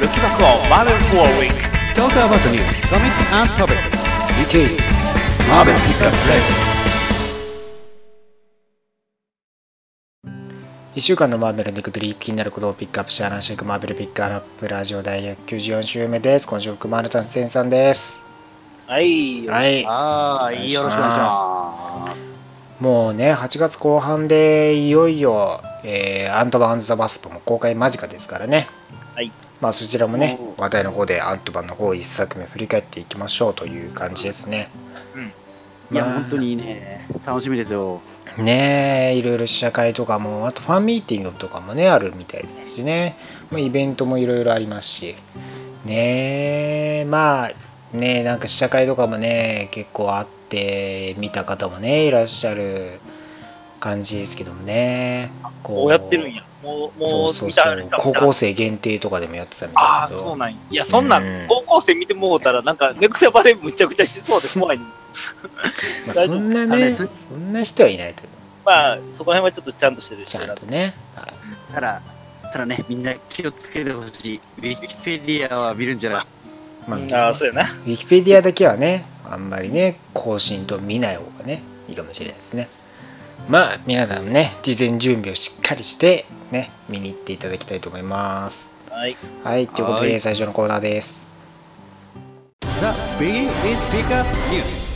[0.00, 1.58] Looking back on Marvel for a week.
[1.96, 3.88] Talk about the news, comics and topics.
[4.38, 4.78] Which is
[5.48, 6.40] Marvel Pickup Play.
[10.94, 16.46] 1週間のマーベルのグリー気になることをピックアップして話していくマーベルピックアップラジオ第194週目です。
[16.46, 18.22] 今週もマルタンセンさんです。
[18.86, 19.48] はい。
[19.48, 20.72] はいはい。
[20.72, 22.56] よろしくお願いします。
[22.78, 28.68] もうね、8月後半でいよいよ、えーアントマンザ・バスプも公開間近ですからね。
[29.16, 29.32] はい。
[29.60, 34.70] まあそちらもねお、話題の方でアントマンの方1作目振り返っていきましょうという感じですね。
[35.14, 35.32] うん。
[35.90, 38.00] いや、まあ本当にね、楽しみですよ。
[38.36, 43.16] ねえ、いろいろ試写会とかも、あとファンミーティングとかもね、あるみたいですしね、
[43.50, 45.16] まあ、イベントもいろいろありますし、
[45.84, 53.00] ねえ、まあ、ねえ、なんか試写会とかもね、結構あって、見た方もね、いらっしゃる
[53.80, 55.30] 感じですけどもね、
[55.62, 56.42] ここうやってるんや。
[56.62, 60.28] もう、もそうそうそう、高校生限定とかでもやってたみたああ、いですよ。
[60.28, 60.58] そうなんや。
[60.70, 64.78] いや、そんなうんん、高校生見てもうたら、なんか、ネクタバレむちゃくちゃしそうで怖い。
[66.06, 68.38] まあ、そんなね、そそんな人はいないと思う。
[68.64, 70.94] まあ、そこら辺はちょっとちゃんとしてるちゃんとね。
[71.14, 71.34] はい
[71.72, 72.02] ただ、
[72.52, 74.40] ただね、みんな気をつけてほしい。
[74.58, 76.26] ウィキペディアは見るんじゃない？
[76.88, 77.64] まああ、そうやな。
[77.64, 82.68] ウィキペディアだけはね、あんまりね、更新と見ない方がね、いいかもしれないですね。
[83.46, 88.74] まあ、皆さんね、事前準備をしっかりして、ね、見に行っていただきたいと思います。
[88.90, 89.16] はい。
[89.44, 91.36] はい、ということで、はい最初のコーナーです。
[92.60, 92.68] The
[93.18, 93.52] Biggie is
[93.90, 94.88] Pickup News.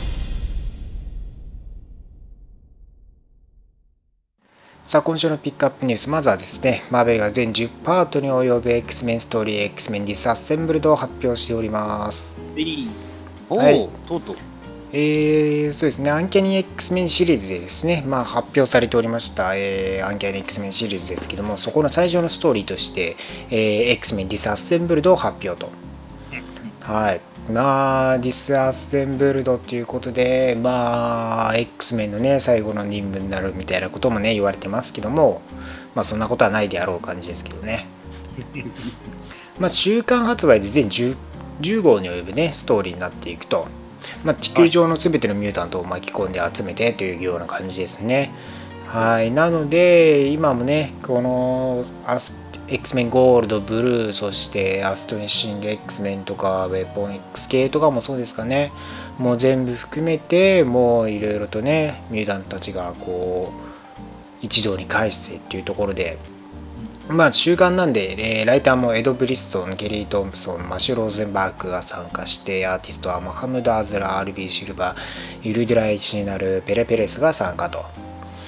[4.85, 12.35] さあ、今週のピックアップニュース、まずはですね、マーベルが全10パートに及ぶ X-Men ストーリー X-Men ディスアッセンブルドを発表しております。
[13.49, 14.52] おお、はいとうとう。
[14.95, 23.17] えー、そうですね、アンキャニー X-Men シリーズでですね、まあ、発表されておりました、えーアンキャニー X-Men シリーズですけども、そこの最初のストーリーとして、
[23.49, 25.71] えー X-Men ディスアッセンブルドを発表と。
[26.81, 27.21] はい。
[27.51, 35.41] まあ、ディスアッセンブルドということで、まあ、X-Men のね、最後の任務になるみたいなこともね、言われてますけども、
[35.95, 37.87] まあ、そんなことはないであろう感じですけどね。
[39.57, 41.15] まあ、週刊発売で全 10,
[41.61, 43.67] 10号に及ぶね、ストーリーになっていくと。
[44.23, 48.31] まあ、地球上の全てのミュータントを巻き込んで集めてというような感じですね。
[48.87, 49.31] はい。
[49.31, 58.71] なので、今もね、この、アス X-Men ゴールド、ブルー、そしてアストニッシング X-Men とか、ウェポン X 系とかもそうですかね。
[59.17, 66.17] もう全部含めて、もういろいろとね、ミュータントたちがこう、一堂に会してっていうところで、
[67.09, 77.85] まあ、週刊なんで、えーライターもエド・ブリストン、ゲリー・トンプソン、マシュ・ローゼンバーグが参加して、アーティストはマハムド・アズラ、アルビー・シルバー、ユルディライ・シナル、ペレ・ペレスが参加と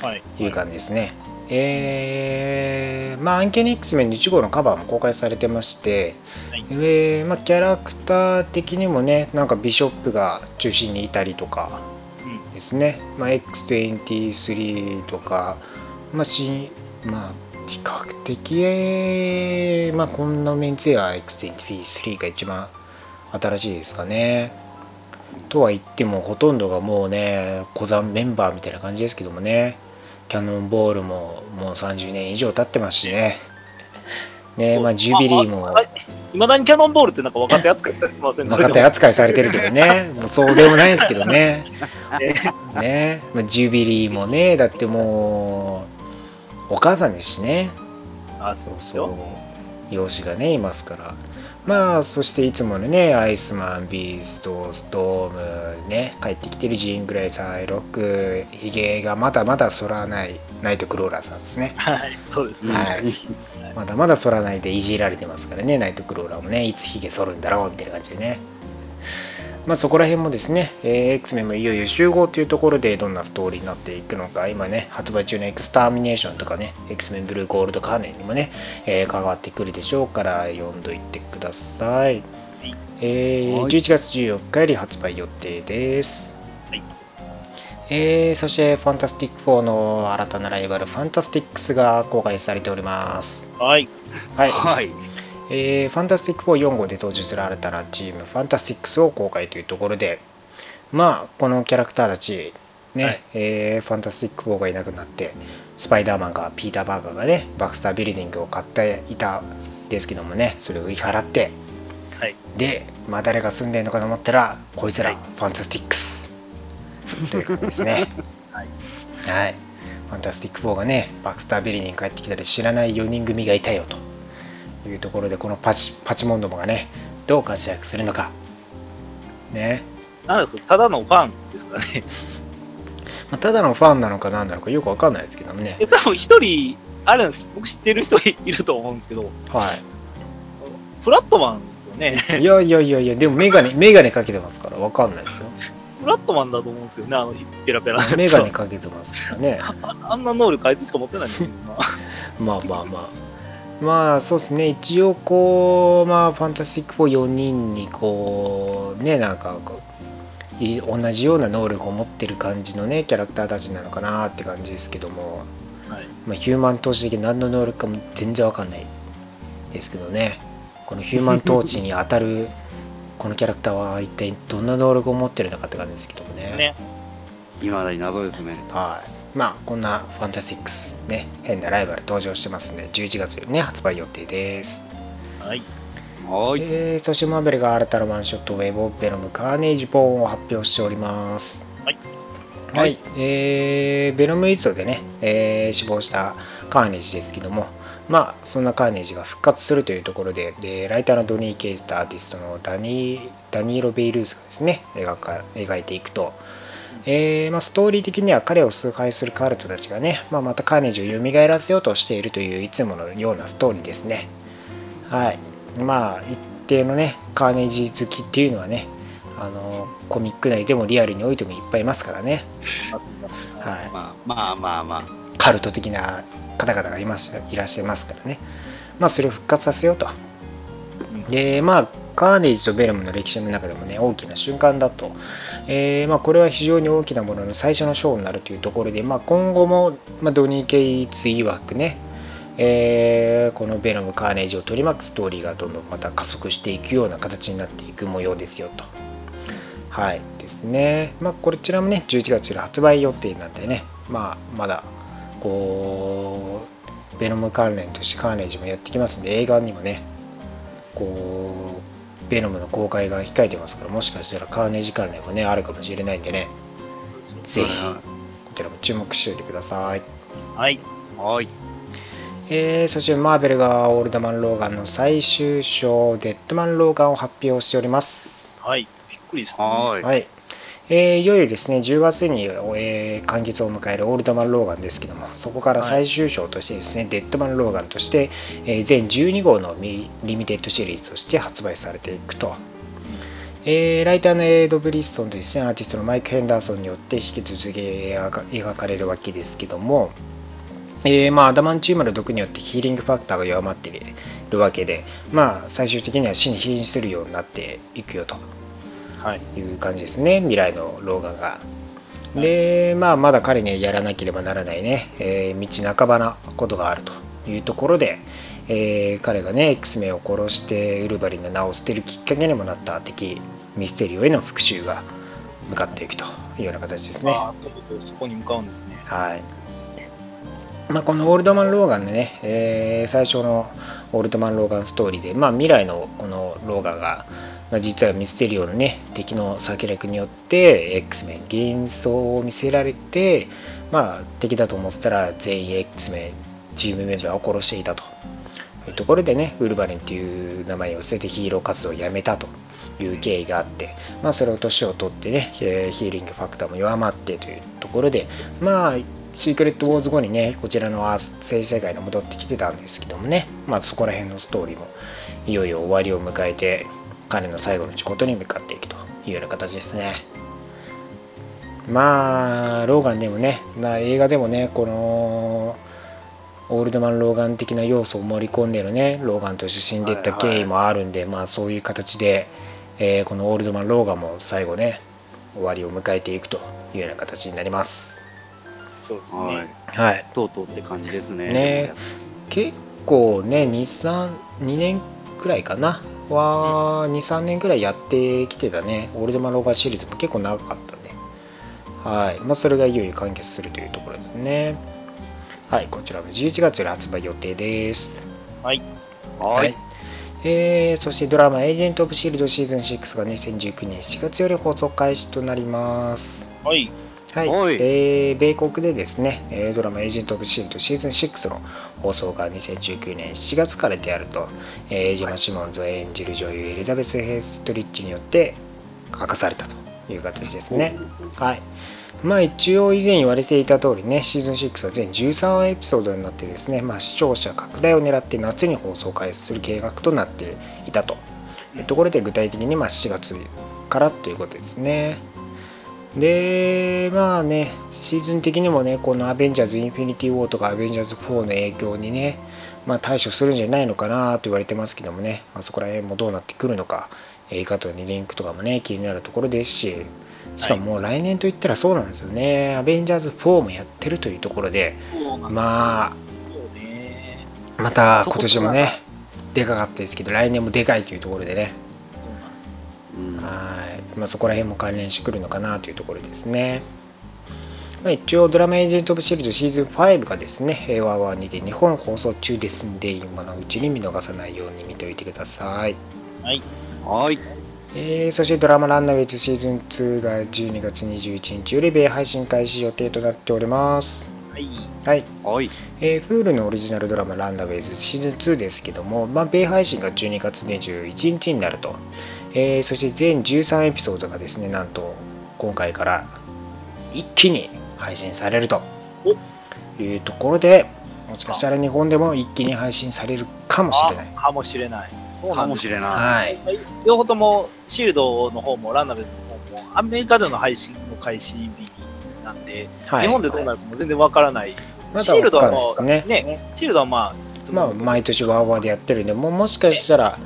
[0.01, 0.21] はい。
[0.39, 1.13] いう感じですね。
[1.47, 6.15] えーまあ、アンケニ X メン1号のカバーも公開されてまして、
[6.51, 11.81] はいえーまあ、キャラクター的にもね、なんかビショップが中心にいたりとか、
[12.23, 12.53] うん。
[12.53, 15.57] ですね、まあ、X23 とか、
[16.13, 16.71] まあし
[17.03, 17.31] まあ、
[17.67, 22.67] 比較的、えーまあ、こんなメンツや X23 が一番
[23.31, 24.51] 新しいですかね。
[25.49, 29.77] とは言っても、ほとんどがもうね、小山メンバーみたいな感じですけどもね、
[30.27, 33.37] キャノンボールももう30年以上経ってますしね。
[34.57, 35.75] ねまあ、ジュビリーも。
[36.33, 41.65] いまだにキャノンボールってなんか若手扱いされてません若手扱いされてるけどね、もうそうでもないですけどね。
[42.19, 42.35] ね
[42.81, 45.94] ね、まあジュビリーもね、だってもう、
[46.69, 47.69] お母さんですしね、
[48.39, 49.17] あ、そうですよ。
[49.91, 51.13] 養子がね、いますから。
[51.65, 61.73] まあ、そしていつものね、アイスマン、ビースト、ストーム、ね、帰ってきてるジーン・グレイ、サイロック、ヒゲがまだまだ反らない、ナイト・クローラーさんですね。
[61.77, 62.11] はい。
[62.31, 62.73] そうですね。
[62.73, 63.03] はい
[63.75, 68.39] まだまだ反らないでいじられてますからね、ナイトクローラーもね、いつヒゲ剃るんだろうみたいな感じでね。
[69.65, 78.51] まあそこら辺もですね、えー X メンもいよいよ集合というところでどんなストーリーになっていくのか、今ね、発売中のエクスターミネーションとかね、X メンブルーゴールド関連にもね、
[78.85, 82.21] えー関わってくるでしょうから、読んどいてください。
[83.01, 86.33] えーはい11月14日より発売予定です。
[86.69, 86.83] はい
[87.89, 93.47] えーそして、ファンタスティック4の新たなライバル、ファンタスティックスが公開されております。
[93.59, 93.87] はい。
[94.35, 94.51] はい。
[94.51, 94.89] はい。
[95.49, 100.19] えーファンタスティック4号で登場する新たなチーム、ファンタスティックスを公開というところで、
[100.91, 102.53] まあ、このキャラクターたち、
[102.95, 105.33] ね、はいえーファンタスティック4がいなくなって、
[105.77, 111.51] スパイダーマンが、ピーター・パーカーがね、バクスタービルディングを買っていたんですけどもね、それを売り払って、
[112.19, 112.35] はい。
[112.57, 116.29] で、まあ、誰が住んでるのかと思ったら、こいつら、はいファンタスティックス
[117.29, 118.07] ということですね。
[118.51, 118.67] はい。
[119.27, 119.55] はい。
[120.09, 123.97] ファンタスティック4がね、バクスタービルディングに帰ってきたら知らない4人組がいたよと。
[124.89, 126.87] いうところでこのパチパチモンどもがね
[127.27, 128.29] どう活躍するのか。
[129.51, 129.83] ね、
[130.27, 132.03] なんですか、ただのファンですかね。
[133.31, 135.77] まあ、ただのファンなのか何なのかよくわかんないですけどもね。
[135.79, 139.61] え、多分一人、あれ僕知ってる人いると思うんですけど、は
[141.03, 142.39] フラットマンですよね。
[142.39, 145.47] いいやいやいやいやでもメガネメガネかけてますからわかんないですよ。
[146.01, 147.33] フラットマンだと思うんですけどね、あの、
[147.65, 147.97] ペラペラ。
[147.97, 149.59] なやつメガネかけてますからね。
[149.61, 151.79] あ あんな能力あいつしか持ってないんですけどな。
[152.39, 153.24] まあまあまあ。
[153.81, 159.57] まあそうですね、一応こう、まあファンタスティック4人にこう、ね、なんか
[160.59, 165.43] 同じような能力を持ってる感じのね、キャラクターたちなのかなって感じですけども、
[165.89, 166.07] はい。
[166.25, 168.85] まあ、ヒューマントーチ的に何の能力かも全然わかんない
[169.73, 170.39] ですけどね、
[170.85, 172.47] このヒューマントーチに当たる
[173.19, 176.55] このキャラクターは一体どんな能力を持ってるのかって感じですけどもね。
[176.57, 176.75] ね。
[177.61, 178.55] いまだに謎ですね。
[178.71, 179.14] はい。
[179.35, 184.81] まあ、こんなファンタスティックス、ね、変なライバル登場してますんで、11月にね、発売予定です。
[185.41, 185.61] はい。
[186.25, 186.61] はーい。
[186.63, 191.65] えー、そしてマーベルが新たなワンショットウェーブ・オブ・ベノム・カーネージ・ボーンを発表しております。
[191.83, 191.97] はい。
[192.73, 196.35] はい、えー、ベノムイーツでね、えー死亡した
[196.69, 197.67] カーネージですけども、
[198.07, 206.33] まあ、そんなカーネージが復活するというところで、でライターのドニー・ケイスとアーティストのダニーダニーロ・ベイルースがですね、描か描いていくと、
[207.05, 214.27] えーまあ、ストーリー的には彼を崇拝するカルトたちがね、まあ、またカーネージを蘇らせようとしているといういつものようなストーリーですね。
[215.09, 215.39] はい。
[215.79, 216.37] まあ、一
[216.67, 218.87] 定のね、カーネージ好きっていうのはね、
[219.37, 222.43] あのコミック内でもリアルにおいてもいっぱいいますからね。
[223.59, 223.89] はい。
[223.91, 225.25] まあまあまあまあ。
[225.37, 226.23] カルト的な
[226.57, 228.39] 方々がいますいらっしゃいますからね。
[228.99, 230.07] まあ、それを復活させようと。
[231.29, 235.11] で、まあ、カーネージとベルムの歴史の中でもね、大きな瞬間だと。
[235.67, 241.97] えーまあ、これは非常に大きなものの最初のショーになるというところで、まあ、今後も、まあ、ドニー・ケイツ曰くね、
[242.57, 248.83] えーこのベノム・カーネージを取り巻くストーリーがどんどんまた加速していくような形になっていく模様ですよと。
[249.89, 251.13] はいですね。
[251.21, 254.83] まあ、こちらもね、11月の発売予定なんでね、まあ、まだ、
[255.39, 256.65] こ
[257.15, 260.01] う、ベノム関連としてカーネージもやってきますんで、映画にもね、
[260.95, 261.94] こう、
[262.29, 266.47] ベノムの公開が控えてますから、もしかしたらカーネージ関連もね、あるかもしれないんでね、
[267.43, 270.01] ぜひ、こちらも注目しておいてください。
[270.55, 270.79] はい。
[271.17, 271.47] はーい。
[272.47, 278.59] えーそしてマーベルがオールドマン・ローガンの最終章、デッドマン・ローガンを発表しております。
[278.61, 278.87] はい。
[279.09, 279.65] びっくりですね。
[279.65, 280.27] はーい。
[280.87, 280.97] はい。
[280.97, 288.29] えーいよいよですね、10月に、えー完結を迎えるオールドマン・ローガンですけども、そこから最終章としてですね、デッドマン・ローガンとして、
[288.65, 292.53] えー全12号のリミテッドシリーズとして発売されていくと。
[293.67, 300.11] えーライターのエド・ブリッソンとですね、アーティストのマイク・ヘンダーソンによって引き続き描か描かれるわけですけども、
[301.03, 303.99] えーまあ、アダマンチウムの毒によってヒーリングファクターが弱まってい
[304.49, 308.39] るわけで、まあ、最終的には死に瀕するようになっていくよとは
[309.33, 309.59] い。
[309.59, 311.59] いう感じですね、未来のローガンが。
[312.35, 317.13] で、まあ、まだ彼にはやらなければならないね、えー道半ばなことがあると
[317.49, 318.19] いうところで、
[318.67, 323.41] えー彼がね、X メンを殺してウルヴァリンの名を捨てるきっかけにもなった敵、
[323.77, 325.01] ミステリオへの復讐が
[325.69, 326.25] 向かっていくと
[326.59, 327.31] いうような形ですね。
[327.33, 327.53] あ
[328.05, 328.97] そこに向かうんですね。
[329.05, 329.41] はい。
[330.87, 333.71] まあ、このオールドマン・ローガンのね、えー最初の
[334.13, 337.25] オールドマン・ローガンストーリーで、まあ、未来のこのローガンが、
[337.71, 343.47] まあ、実はミステリオのね、敵の策略によって X メン幻想を見せられて、
[343.91, 348.03] まあ、敵だと思ってたら全員 X メンチームメンバーを殺していたと。
[348.87, 352.47] いうところでね、ウルヴァリンという名前を捨ててヒーロー活動をやめたと。
[352.99, 358.27] いう経緯があって、まあ、それを年を取ってね、ヒーリングファクターも弱まってというところで、
[358.61, 358.95] まあ、
[359.33, 364.87] シークレット・ウォーズ後にね、こちらのアース正世界に戻ってきてたんですけどもね、まあ、そこら辺のストーリーも
[365.45, 366.85] いよいよ終わりを迎えて、
[367.29, 370.15] 彼の最後の仕事に向かっていくというような形ですね。
[371.89, 375.77] まあ、ローガンでもね、まあ、映画でもね、この、
[376.67, 382.47] オールドマン・ローガン的な要素を盛り込んでるね、ローガンとして死んでいった経緯もあるんで、まあそういう形で、
[382.97, 384.99] えーこのオールドマン・ローガンも最後ね、
[385.53, 386.59] 終わりを迎えていくと
[386.95, 388.21] いうような形になります。
[389.03, 389.75] そうですはいね。。
[389.85, 390.25] はい。
[390.33, 391.53] とうとうって感じですね。
[391.53, 391.93] ね
[392.49, 392.73] 結
[393.05, 394.29] 構ね、2、3、
[394.61, 395.01] 2年
[395.39, 401.11] くらいかな、は、2、3年くらいやってきてたね、オールドマン・ローガンシリーズも結構長かったんで、
[402.03, 402.39] はい。
[402.41, 404.75] まあそれがいよいよ完結するというところですね。
[405.69, 408.25] はい、こちらも11月より発売予定です。
[408.63, 408.81] はい。
[409.39, 409.75] はい。
[410.43, 416.47] えーそしてドラマ「エージェント・オブ・シールド」シーズン6が2019年7月より放送開始となります。
[416.63, 416.91] はい。
[417.35, 417.75] はい、はい。
[417.75, 421.59] えー米国でですね、えードラマ「エージェント・オブ・シールド」シーズン6の
[422.01, 424.47] 放送が2019年7月からであると、
[424.89, 428.53] えーエイジェマ・シモンズを演じる女優エリザベス・ヘイストリッチによって
[429.11, 430.95] 明かされたという形ですね。
[431.35, 431.61] はい。
[432.23, 440.55] まあ一応以前言われていた通りね、シーズン6は全13エピソードになってですね、まあ、視聴者拡大を狙って夏に放送開始する計画となって
[440.87, 441.17] いたと
[441.75, 443.35] いうところで具体的にまあ7月
[443.89, 445.17] からということですね。
[446.17, 452.37] で、まあね、シーズン的にもね、このアベンジャーズ・インフィニティ・ウォーとかアベンジャーズ4の影響にね、
[452.85, 457.09] まあ、対処するんじゃないのかなと言われてますけどもね、まあ、そこら辺もどうなってくるのか、
[457.49, 460.05] えー、以下とにリンクとかもね、気になるところですし、
[460.57, 464.95] しかももう来年といったらそうなんですよね、アベンジャーズ4もやってるというところで、
[465.49, 466.15] まあ。
[467.77, 469.01] また今年もね、
[469.53, 471.73] でかかったですけど、来年もでかいというところでね、
[473.17, 476.81] うんはい、まあ、そこら辺も関連してくるのかなというところですね。
[478.03, 485.95] まあ、一応、ドラマエージェント・オブ・シールドシーズン5がですね、平和はにて日本放送中ですんで、今のうちに見逃さないように見ておいてください。
[486.43, 486.61] はい。
[487.03, 487.39] はい。
[487.97, 494.27] えーそしてドラマランナーウェイズシーズン2が12月21日より米配信開始予定となっております。
[494.51, 494.67] はい。
[495.05, 495.23] はい。
[495.43, 495.69] はい。
[496.01, 501.95] えー、Hulu のオリジナルドラマランナーウェイズシーズン2ですけども、まあ、米配信が12月21日になると。
[502.55, 505.13] えーそして全13エピソードがですね、なんと
[505.57, 506.25] 今回から
[507.13, 508.81] 一気に配信されると
[509.99, 510.85] いうところで、
[511.29, 514.27] もしかしたら日本でも一気に配信されるかもしれない。
[514.37, 515.09] あかもしれない。
[515.41, 516.01] そうかもしれない。
[516.01, 516.59] はい。
[517.05, 519.33] 両方とも、シールドの方もランナベルの
[519.81, 521.69] 方も、アメリカでの配信の開始日
[522.45, 524.75] なんで、はい日本でどうなるかも全然わからない。
[525.13, 530.39] まだシールドはわもう、ねね、シールドはまあ、まあ、毎年ワーワーでやってるんで、もうもしかしたら、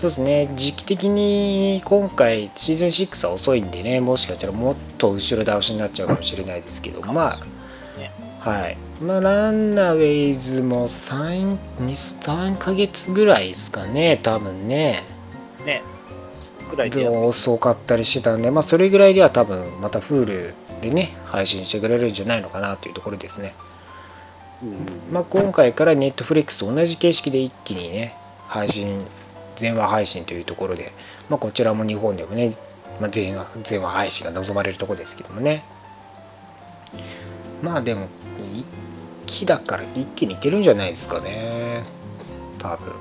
[0.00, 7.38] そうですね、時期的に今回、シーズン6は遅いんでね、もしかしたらもっと後ろ倒しになっちゃうかもしれないですけど、ま
[7.98, 8.10] ね
[8.42, 8.78] あ、はい。
[9.02, 15.02] まあ、ランナーウェイズも3、2 3ヶ月ぐらいですかね、多分ね。
[15.66, 15.82] ね、
[16.70, 23.52] ぐらいで遅かったりしてたんで、まあ、それぐらいでは多分、また Hulu でね、配信してくれるんじゃないのかなというところですね。
[24.62, 28.16] うんまあ、今回から Netflix と同じ形式で一気にね、
[28.48, 29.04] 配信、
[29.60, 30.92] 全話配信というところで、
[31.28, 32.54] まあ、こちらも日本でもね、
[33.00, 35.64] まあ、全話全話配信が望まれるところですけどもね。
[37.62, 38.08] まあでも、
[38.54, 38.64] 一
[39.26, 41.82] 気だから一気にいけるんじゃないですかね。
[42.58, 42.92] 多分。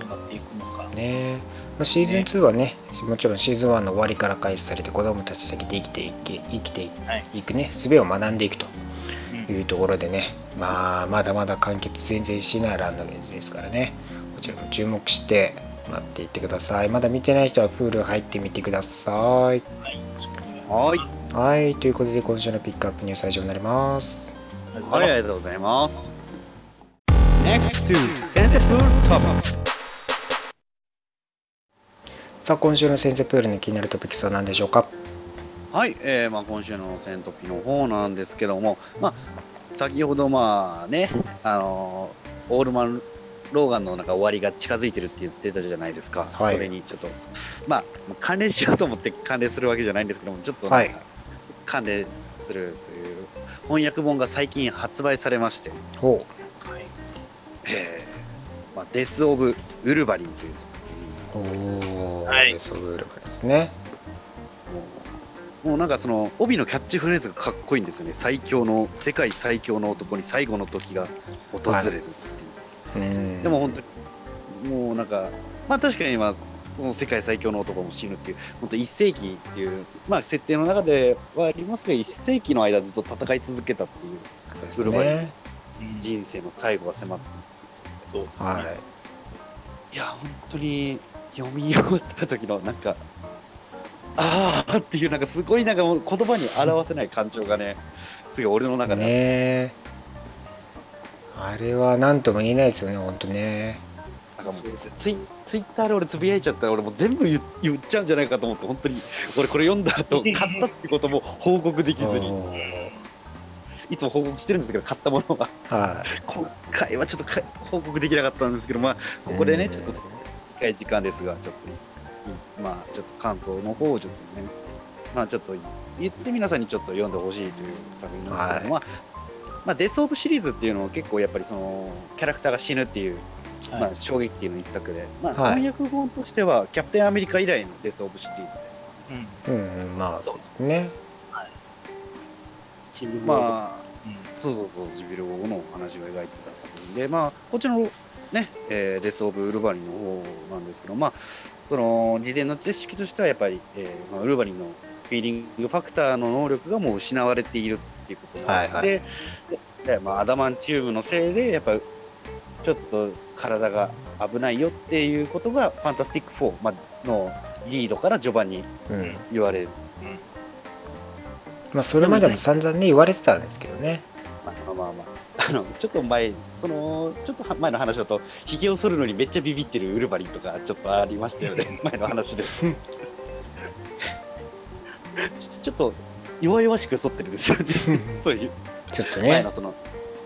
[0.00, 0.88] どうなっていくのか。
[0.94, 1.38] ね
[1.78, 2.76] まあ、シーズン2はね、
[3.08, 7.24] もちろんシーズン1の終わりから開始されて子供たち先で生きていけ生きてはい。
[7.34, 8.66] いくね、術を学んでいくと
[9.48, 15.54] うんいうところでね、まあ、まだまだ完結全然しないランドウェイズですからね、こちらも注目して
[15.90, 16.90] 待っていってください。
[16.90, 19.14] まだ見てない人はプール入ってみてください。
[19.14, 19.62] はい。
[20.68, 20.98] はい。
[21.34, 24.20] はい、ということで今週のピックアップニュースは以上になります。
[24.90, 26.14] はい、ありがとうございます。
[27.42, 27.96] Next to.
[32.44, 34.84] さあ、今週の先生プールの気になるトピックスは何でしょうか？
[35.72, 39.14] はい、えーまあ、今週のセントピの方なんですけども、まあ、
[39.72, 41.08] 先ほどまあね、
[41.42, 43.00] あのーオールマン・
[43.54, 47.08] ローガンのなんか終わりが近づいてるって言ってたじゃないですか、はいそれにちょっと、
[47.66, 47.84] まあ、
[48.18, 51.06] 関連しようと思って関連するわけじゃないんですけども、ちょっとはいなんか
[51.64, 52.06] 関連
[52.40, 53.28] するという
[53.62, 56.26] 翻訳本が最近発売されまして、ほ
[56.58, 56.86] はい。
[57.66, 60.78] えーまあ、デス・オブ・ウルヴァリンという作う。
[61.38, 63.70] 品なんですけどおー、はいそういうルですね。
[64.72, 64.80] も
[65.64, 71.08] うもうなんかその帯のキャッチフレーズがかっこいいんですよね、最強の、世界最強の男に最後の時が
[71.52, 72.43] 訪れるって。
[73.42, 73.80] でも本当
[74.62, 75.30] に、もうなんか、
[75.68, 76.34] まあ確かに今、
[76.76, 84.20] この世界最強の男も死ぬっていう、本当1世紀っていう、まあ設定の中ではありますが、1世紀の間ずっと戦い続けたっていう、
[84.54, 85.34] そうですね。
[85.80, 87.26] うん人生の最後が迫って
[88.10, 89.94] そうですねはい。
[89.94, 92.96] いや、本当に読み終わった時のなんか、
[94.16, 97.76] あーっていう、なんかすごいなんかもう言葉に表せない感情がね、
[98.30, 99.83] すごい俺の中で、ねえ
[101.38, 103.78] あれは何とも言えないですよね、本当ね。
[104.36, 109.00] なんかもそうツイツイッターで俺つぶやいちゃったら俺もう全部言言っちゃうんじゃないかと思って、本当に
[109.38, 112.32] 俺これ読んだ後 買ったってことも報告できずに、
[113.90, 115.48] いつも報告してるんですけど、買ったものは。
[115.68, 116.22] はい。
[116.26, 119.92] 今回はちょっとか報告できなかったんですけど、まあ、ここでね、うんちょっと
[120.42, 124.48] 近い時間ですが、ちょっとい、まあ、ちょっと感想の方をちょっとね、
[125.14, 125.54] まあ、ちょっと
[125.98, 128.82] 言って皆さんにちょっと読んでほしいという作品なんですけど、まあ、
[129.64, 133.22] まあ、デス・オブシリーズっていうのは結構やっぱりその、キャラクターが死ぬっていう、
[133.70, 133.80] はい。
[133.80, 135.62] まあ、衝撃的な一作で、まあ、はい。
[135.62, 138.60] 翻訳本としては、キャプテンアメリカ以来のデス・オブシリーズで、
[139.10, 139.54] うん。
[139.54, 140.90] うん、うんまあ、そうですね。
[142.90, 144.38] チームまあ、うん。
[144.38, 147.90] そうそうそう、ジビロの話を描いてた作品で、まあ、こっちの
[148.32, 151.14] ね、えーデス・オブ・ウルヴァリンの方なんですけど、まあ、
[151.66, 158.88] その、事前の知識としては、やっぱり、えーまあ、ウルヴァリンのフィーリングファクターの能力がもう失われているっていうことなので、はい
[159.88, 161.78] はいまあ、アダマンチウムのせいで、やっぱ、
[162.64, 167.30] ちょっと体が危ないよっていうことが、ファンタスティック4、まあ、の
[167.66, 169.68] リードから序盤にうん言われる。
[171.72, 174.00] まあ、それまでも散々ね言われてたんですけどね
[174.46, 182.44] まあまあまあまあ、あの、ちょっと前、その、ちょっと前の話だと、髭を剃るのにめっちゃビビってるウルヴァリンとか、ちょっとありましたよね、前の話で。
[185.62, 185.94] ちょっと、
[186.40, 187.64] 弱々しく剃ってるんですよね。
[188.18, 188.50] そういう、
[188.92, 189.28] ちょっとね。
[189.28, 189.74] 前のその、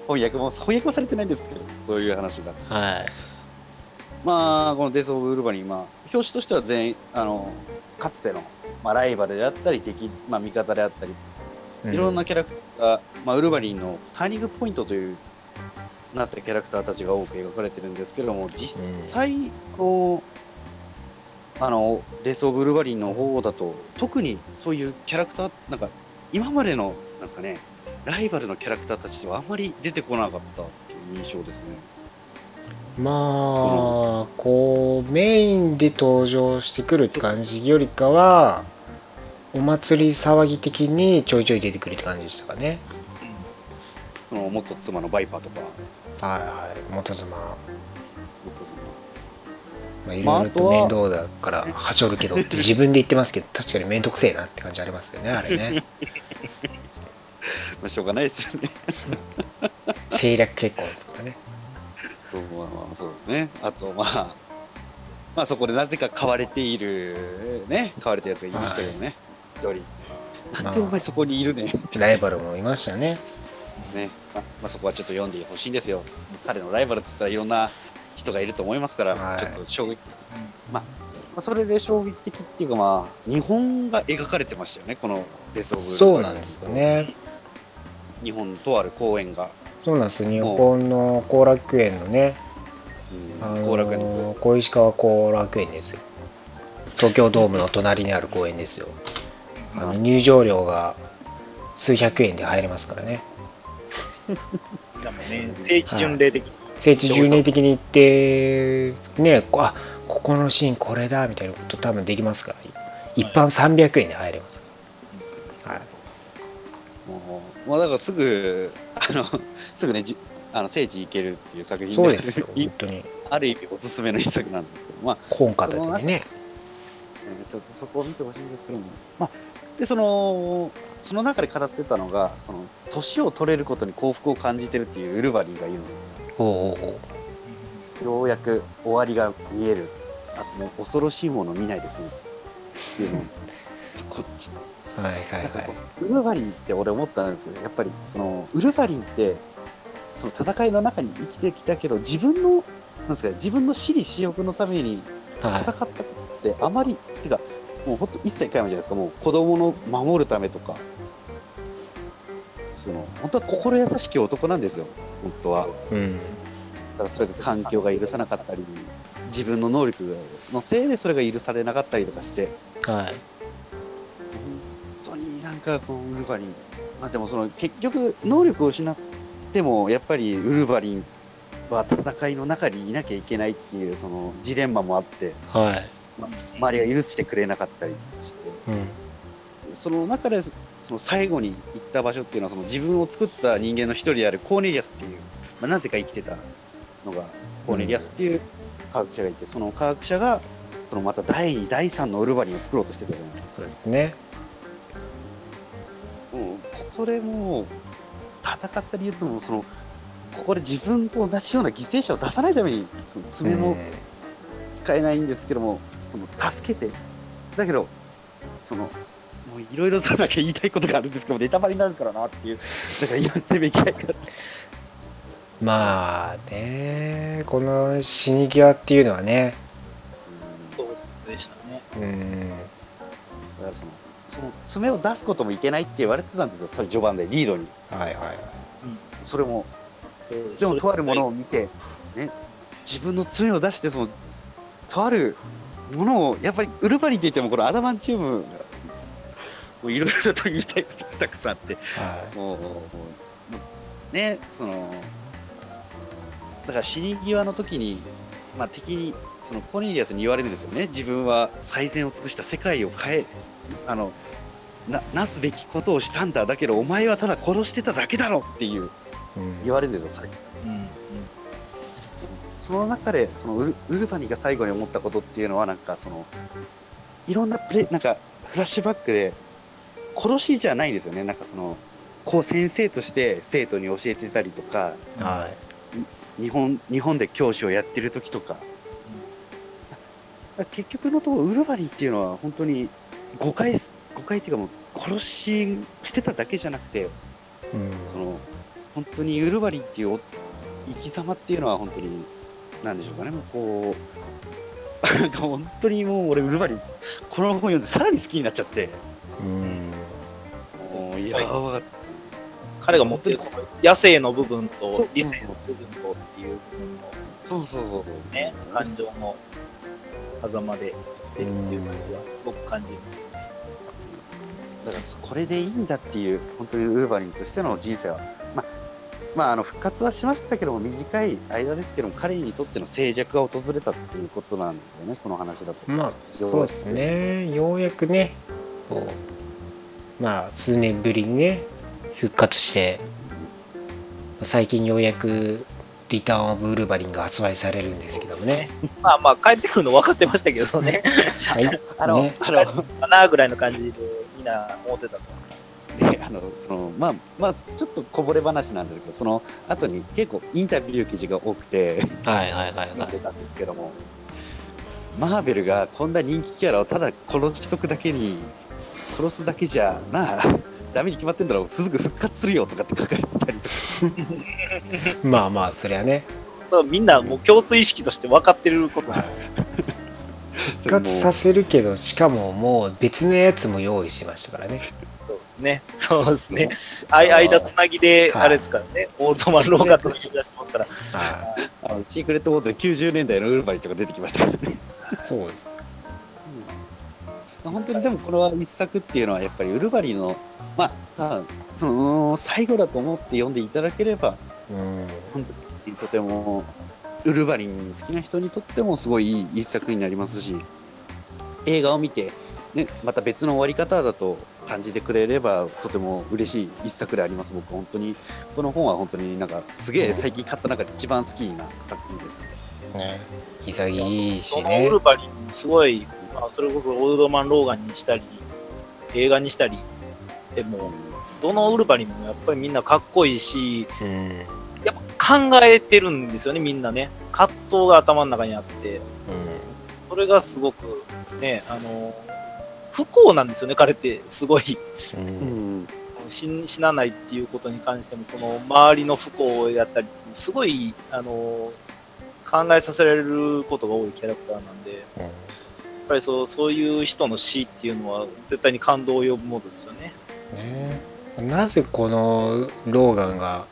[0.06, 2.52] 翻訳も、翻訳はされてないんですけど、そういう話が。
[2.68, 3.06] はい。
[4.24, 7.52] まあ、このデス・オブ・ウルヴァリン、まあ、表紙としては全員、あの、
[7.98, 8.42] かつての、
[8.82, 11.14] まあ、ライバルであったり、敵、まあ、味方であったり、
[11.84, 15.18] いろんなキャラクターが、まあ、ウルヴァリンのターニングポイントという
[16.14, 20.38] なったキャラクターたちが多く描かれてるんですけども、実際、こう、
[21.60, 25.90] あの、デス・オブ・ウルヴァリンの方だと、特にそういうキャラクター、なんか、
[26.32, 27.58] 今までの、なんですかね、
[28.04, 31.76] ライバルのキャラクターたちはあんまり出てこなかったっていう印象ですね。
[32.98, 38.64] まあこうメインで登場してくるって感じよりかは
[39.52, 42.80] お祭り騒ぎ的にちょいちょい出てくるって感じでしたかね。
[44.28, 45.60] その元妻のバイパーとか、
[46.26, 47.56] はいはい元妻。
[48.44, 48.87] 元妻
[50.08, 55.84] まあいろいろと面倒だからはしょるけどって自分で言ってますけど確かに面倒くせえなって感じありますよねあれね
[57.80, 58.70] まあ、しょうがないですよね。
[60.10, 61.36] 政略結婚ですからね
[62.30, 63.48] そうまあまあそうですね。
[63.62, 64.34] あと、まあ、
[65.34, 69.14] まあそこでなぜか買われている、ね、買われたやつがいましたけどね、
[69.56, 70.62] 一、人。
[70.62, 73.18] なんでお前そこにいるねんってライバルもいましたね
[73.94, 74.10] ね。
[74.34, 76.02] まあ、まあそこはちょっと読んでほしいんですよ。
[76.46, 77.70] 彼のライバルって言ったらいろんな
[78.18, 79.40] 人がいると思いますから、はい。
[79.40, 79.98] ちょっと衝撃。
[80.70, 80.84] まあ、ま
[81.36, 87.14] あそれで衝撃的っていうかまあ、日本が描かれてましたよね、このデス・オブ・そうなんですよね。
[88.22, 89.52] 日本のとある公園が。
[89.84, 90.24] そうなんです。
[90.24, 92.36] よ日本の後楽園のね
[93.40, 94.22] うんあ後楽園の。
[94.28, 96.00] の小石川後楽園ですよ。
[96.96, 98.88] 東京ドームの隣にある公園ですよ。
[99.76, 100.96] あの入場料が
[101.76, 103.22] 数百円で入れますからね。
[104.28, 106.52] しかもね、聖地巡礼的に。
[106.80, 109.74] 聖地巡礼的に行ってねこあ
[110.06, 112.58] ここのシーンこれだみたいなこと多分できますから
[113.14, 114.60] 一般300円で入れます
[115.64, 115.80] はい
[117.08, 119.24] もう、まあ、だからすぐ、あの、
[119.74, 120.14] すぐね、じ
[120.52, 126.24] あの聖地行けるっていう作品そうですよ本当にある意味おすすめの一作なんですけど、まあ、本片手にね
[127.48, 128.86] ちょっとそこを見てほしいんですけども、
[129.18, 129.30] まあ、
[129.78, 136.16] で、その、その中で語ってたのが、その、年を取れることに幸福を感じてるっていうウルヴァリンが言うんですよ。
[136.38, 137.00] おうお
[138.02, 139.88] うようやく終わりが見える。
[140.34, 142.08] あともう恐ろしいものを見ないですね。
[142.08, 143.22] っていうのを
[144.08, 144.56] こっちは
[145.02, 145.42] いはいはい。
[145.42, 149.36] だからこうウルヴァリンって俺思ったんですけど、やっぱりそのウルヴァリンって、
[150.16, 152.64] その戦いの中に生きてきたけど、自分の、
[153.00, 155.02] なんですかね、自分の私利私欲のために
[155.40, 155.60] 戦はい。
[155.62, 155.86] ったっ
[156.40, 157.40] てあまり、てか、
[157.86, 160.76] もう本当一切皆無じゃないですか、もう子供の守るためとか、
[162.78, 164.88] その、本当は心優しき男なんですよ、
[165.22, 165.68] 本当は。
[165.90, 166.16] うん。
[166.92, 168.64] だからそれが環境が許さなかったり、
[169.26, 173.14] 自分の能力のせいでそれが許されなかったりとかして、はい。
[174.32, 174.60] 本
[175.02, 176.56] 当になんかこのウルヴァリン、
[177.00, 178.96] まあでもその結局能力を失っ
[179.52, 181.06] てもやっぱりウルヴァリン
[181.70, 185.90] は戦いの中にいなきゃいけないっていうそのジレンマもあって、はい。
[186.60, 189.07] 周りが許してくれなかったりして、うん
[189.78, 190.52] その中でそ
[190.90, 195.20] の最後に行った場所っていうのはその自分を作った人間の一人であるコーネリアスっていう、
[195.60, 196.36] まあ、なぜか生きてた
[197.04, 197.30] のが
[197.64, 198.40] コーネリアスっていう
[198.90, 200.42] 科学者がいて、その科学者が
[200.86, 203.62] そのまた第2、第3のウルヴァリンを作ろうとしてたじゃないですか。
[203.62, 204.16] そうですね。
[206.32, 207.68] もうここでもう、
[208.42, 209.64] 戦った理由っても、その、
[210.36, 213.76] ここで自分と同じような犠牲者を出さないために、その爪も
[214.72, 216.90] 使えないんですけども、その、助けて、
[217.56, 217.90] だけど、
[218.60, 218.90] その、
[219.50, 222.58] もういろいろとなんか言いたいことがあるんですけど、ネタバレになるからなっていう、
[223.00, 224.14] だから今、せめき合いが。
[225.60, 229.54] まあねこの死に際っていうのはね
[230.76, 230.86] そう
[231.26, 231.82] でしたね。
[231.96, 232.54] うんだ
[233.64, 233.90] からその、
[234.28, 237.66] その爪を出すこともいけないって言われてたんですよ、それ序盤で、リードに。
[237.90, 238.38] はいはい
[239.22, 239.66] それも、
[240.30, 241.68] うんでも、とあるものを見て、
[242.14, 242.30] ね、
[242.86, 244.08] 自分の爪を出して、その、
[244.88, 245.36] とある
[245.94, 248.44] ものを、やっぱり、ウルヴァリンといっても、このアダマンチウム
[249.82, 252.88] もういろいろと言いたいことがたくさんあって、はもう、も
[254.12, 254.92] うね、その、
[256.66, 258.02] だから死に際の時に、
[258.56, 263.24] まあ、敵に、そのコニリアスに言われるんですよね、自分は最善を尽くした世界を変え、
[263.86, 264.12] あの、
[264.88, 268.88] ななすべきことをしたんだ、だけど、お前はただ殺してただけだろっていうい。
[269.36, 269.64] うん。
[269.64, 270.34] 言われるんですよ、最後。
[270.64, 270.88] うんうん。
[272.60, 276.26] その中で、そのウルウルバニが最後に思ったことっていうのは、なんかその、
[277.26, 279.34] いろんなプレなんかフラッシュバックで、
[280.20, 281.78] 殺しじゃないんですよね、なんかその、
[282.24, 285.48] こう先生として生徒に教えてたりとか、は
[286.38, 286.42] い。
[286.42, 288.60] 日本日本で教師をやってる時とか、
[290.72, 292.90] 結局のところ、ウルヴァリンっていうのは本当に
[293.38, 297.08] 誤解す、誤解っていうかもう殺ししてただけじゃなくて、
[297.72, 297.90] うん。
[298.06, 298.40] その
[298.94, 300.20] 本当にウルヴァリンっていうお
[300.86, 302.24] 生き様っていうのは本当に、
[302.82, 303.94] なんでしょうかね、もうこ
[305.14, 306.80] う、なんか本当にもう俺、ウルヴァリン、
[307.30, 308.90] この本読んでさらに好きになっちゃって、
[309.40, 309.90] うん。
[310.92, 312.10] もうやばかったです。
[312.80, 313.38] 彼が持ってる
[313.82, 318.34] 野生の部分と理性の部分とっていう部分のそうそうそうそう。
[318.34, 319.34] ね、感情の
[320.40, 323.22] 狭間で生きてるっていう感じはすごく感じます。
[324.86, 328.20] だからこれでいいんだっていう、本当にウルヴァリンとしての人生は、
[328.54, 328.64] まあ、
[329.34, 335.80] まあ、あの復活はしましたけども、短い間ですけども、彼にとっての静寂が訪れたっていうことなんですよね、この話だと。
[335.86, 337.50] まあ、そうですね。
[337.50, 338.36] ようやくね。
[340.18, 341.62] まあ、数年ぶりにね、
[342.16, 343.00] 復活して、
[344.42, 345.66] 最近ようやく、
[346.08, 348.66] リターン・オブ・ウルヴァリンが発売されるんですけどもね。
[349.02, 351.02] まあまあ、帰ってくるの分かってましたけどね。
[351.46, 351.80] はい。
[351.98, 354.00] あの、ね、あの、かなぐらいの感じで
[354.34, 355.22] みんな思ってたと。
[355.98, 363.92] で、あの、その、まあ、まあ、ちょっとこぼれ話なんですけど、その後に結構インタビュー記事が多くて、はいはいはい読んでたんですけども、
[365.18, 368.38] マーベルがこんな人気キャラをただ殺しとくだけに、
[369.16, 370.42] 殺すだけじゃなあ、
[370.92, 373.74] ダメに決まってんだろ、すぐ復活するよとかって書かれてたりとか。
[375.22, 376.24] まあまあ、そりゃね。
[376.70, 379.52] そうみんなもう共通意識として分かってることなんです
[380.82, 384.92] 復活させるけど、しかももう別のやつも用意しましたからね。
[385.26, 385.82] そうね。
[385.96, 386.70] そうですね。
[387.10, 394.74] あい間つなぎで、はいあれですからね、オールドマンローガンとか出してますから、はあのシークレットウォーズで90年代のウルヴァリンとか出てきましたからね。
[394.74, 395.28] い。
[395.28, 395.67] そうです。
[397.64, 400.36] 本当にでもこれは一作っていうのはやっぱりウルヴァリンの、
[400.76, 404.36] まあ、多分その最後だと思って読んでいただければ、
[404.70, 405.06] うん。
[405.32, 405.52] 本当
[405.90, 406.64] にとても
[407.24, 410.56] ウルヴァリン好きな人にとってもすごいいい一作になりますし、
[411.66, 412.32] 映画を見て、
[412.74, 417.54] ね、また別の終わり方だと感じてくれればとても嬉しい一作であります。
[417.54, 418.14] 僕本当に
[418.54, 422.42] この本は本当になんかすげえ最近買った中で一番好きな作品です。
[422.94, 423.20] ね。
[423.66, 424.98] 潔いしねウル。
[424.98, 428.22] ヴァリン、すごい、まあ、それこそオールドマンローガンにしたり、
[429.14, 429.78] 映画にしたり、
[430.54, 430.92] でも、
[431.40, 434.46] どのウルヴァリンもやっぱりみんなかっこいいし、うん。
[434.84, 437.10] やっぱ考えてるんですよね、みんなね。
[437.32, 439.00] 葛藤が頭の中にあって、
[440.08, 441.04] それがすごく、
[441.40, 442.14] ね、あの、
[442.92, 444.78] 不幸なんですよね、彼って、すごい。
[445.16, 445.20] うん。
[445.20, 445.28] う。
[445.28, 445.88] うんん
[446.30, 451.72] 死死なないっていうことに関しても、その周りの不幸をやったり、すごい、あの、
[452.50, 455.30] 考えさせられることが多いキャラクターなんで、やっ
[456.08, 460.14] ぱりそうそういう人の死っていうのは絶対に感動を呼ぶものですよね。
[460.54, 461.00] ね
[461.36, 463.68] なぜこのローガンが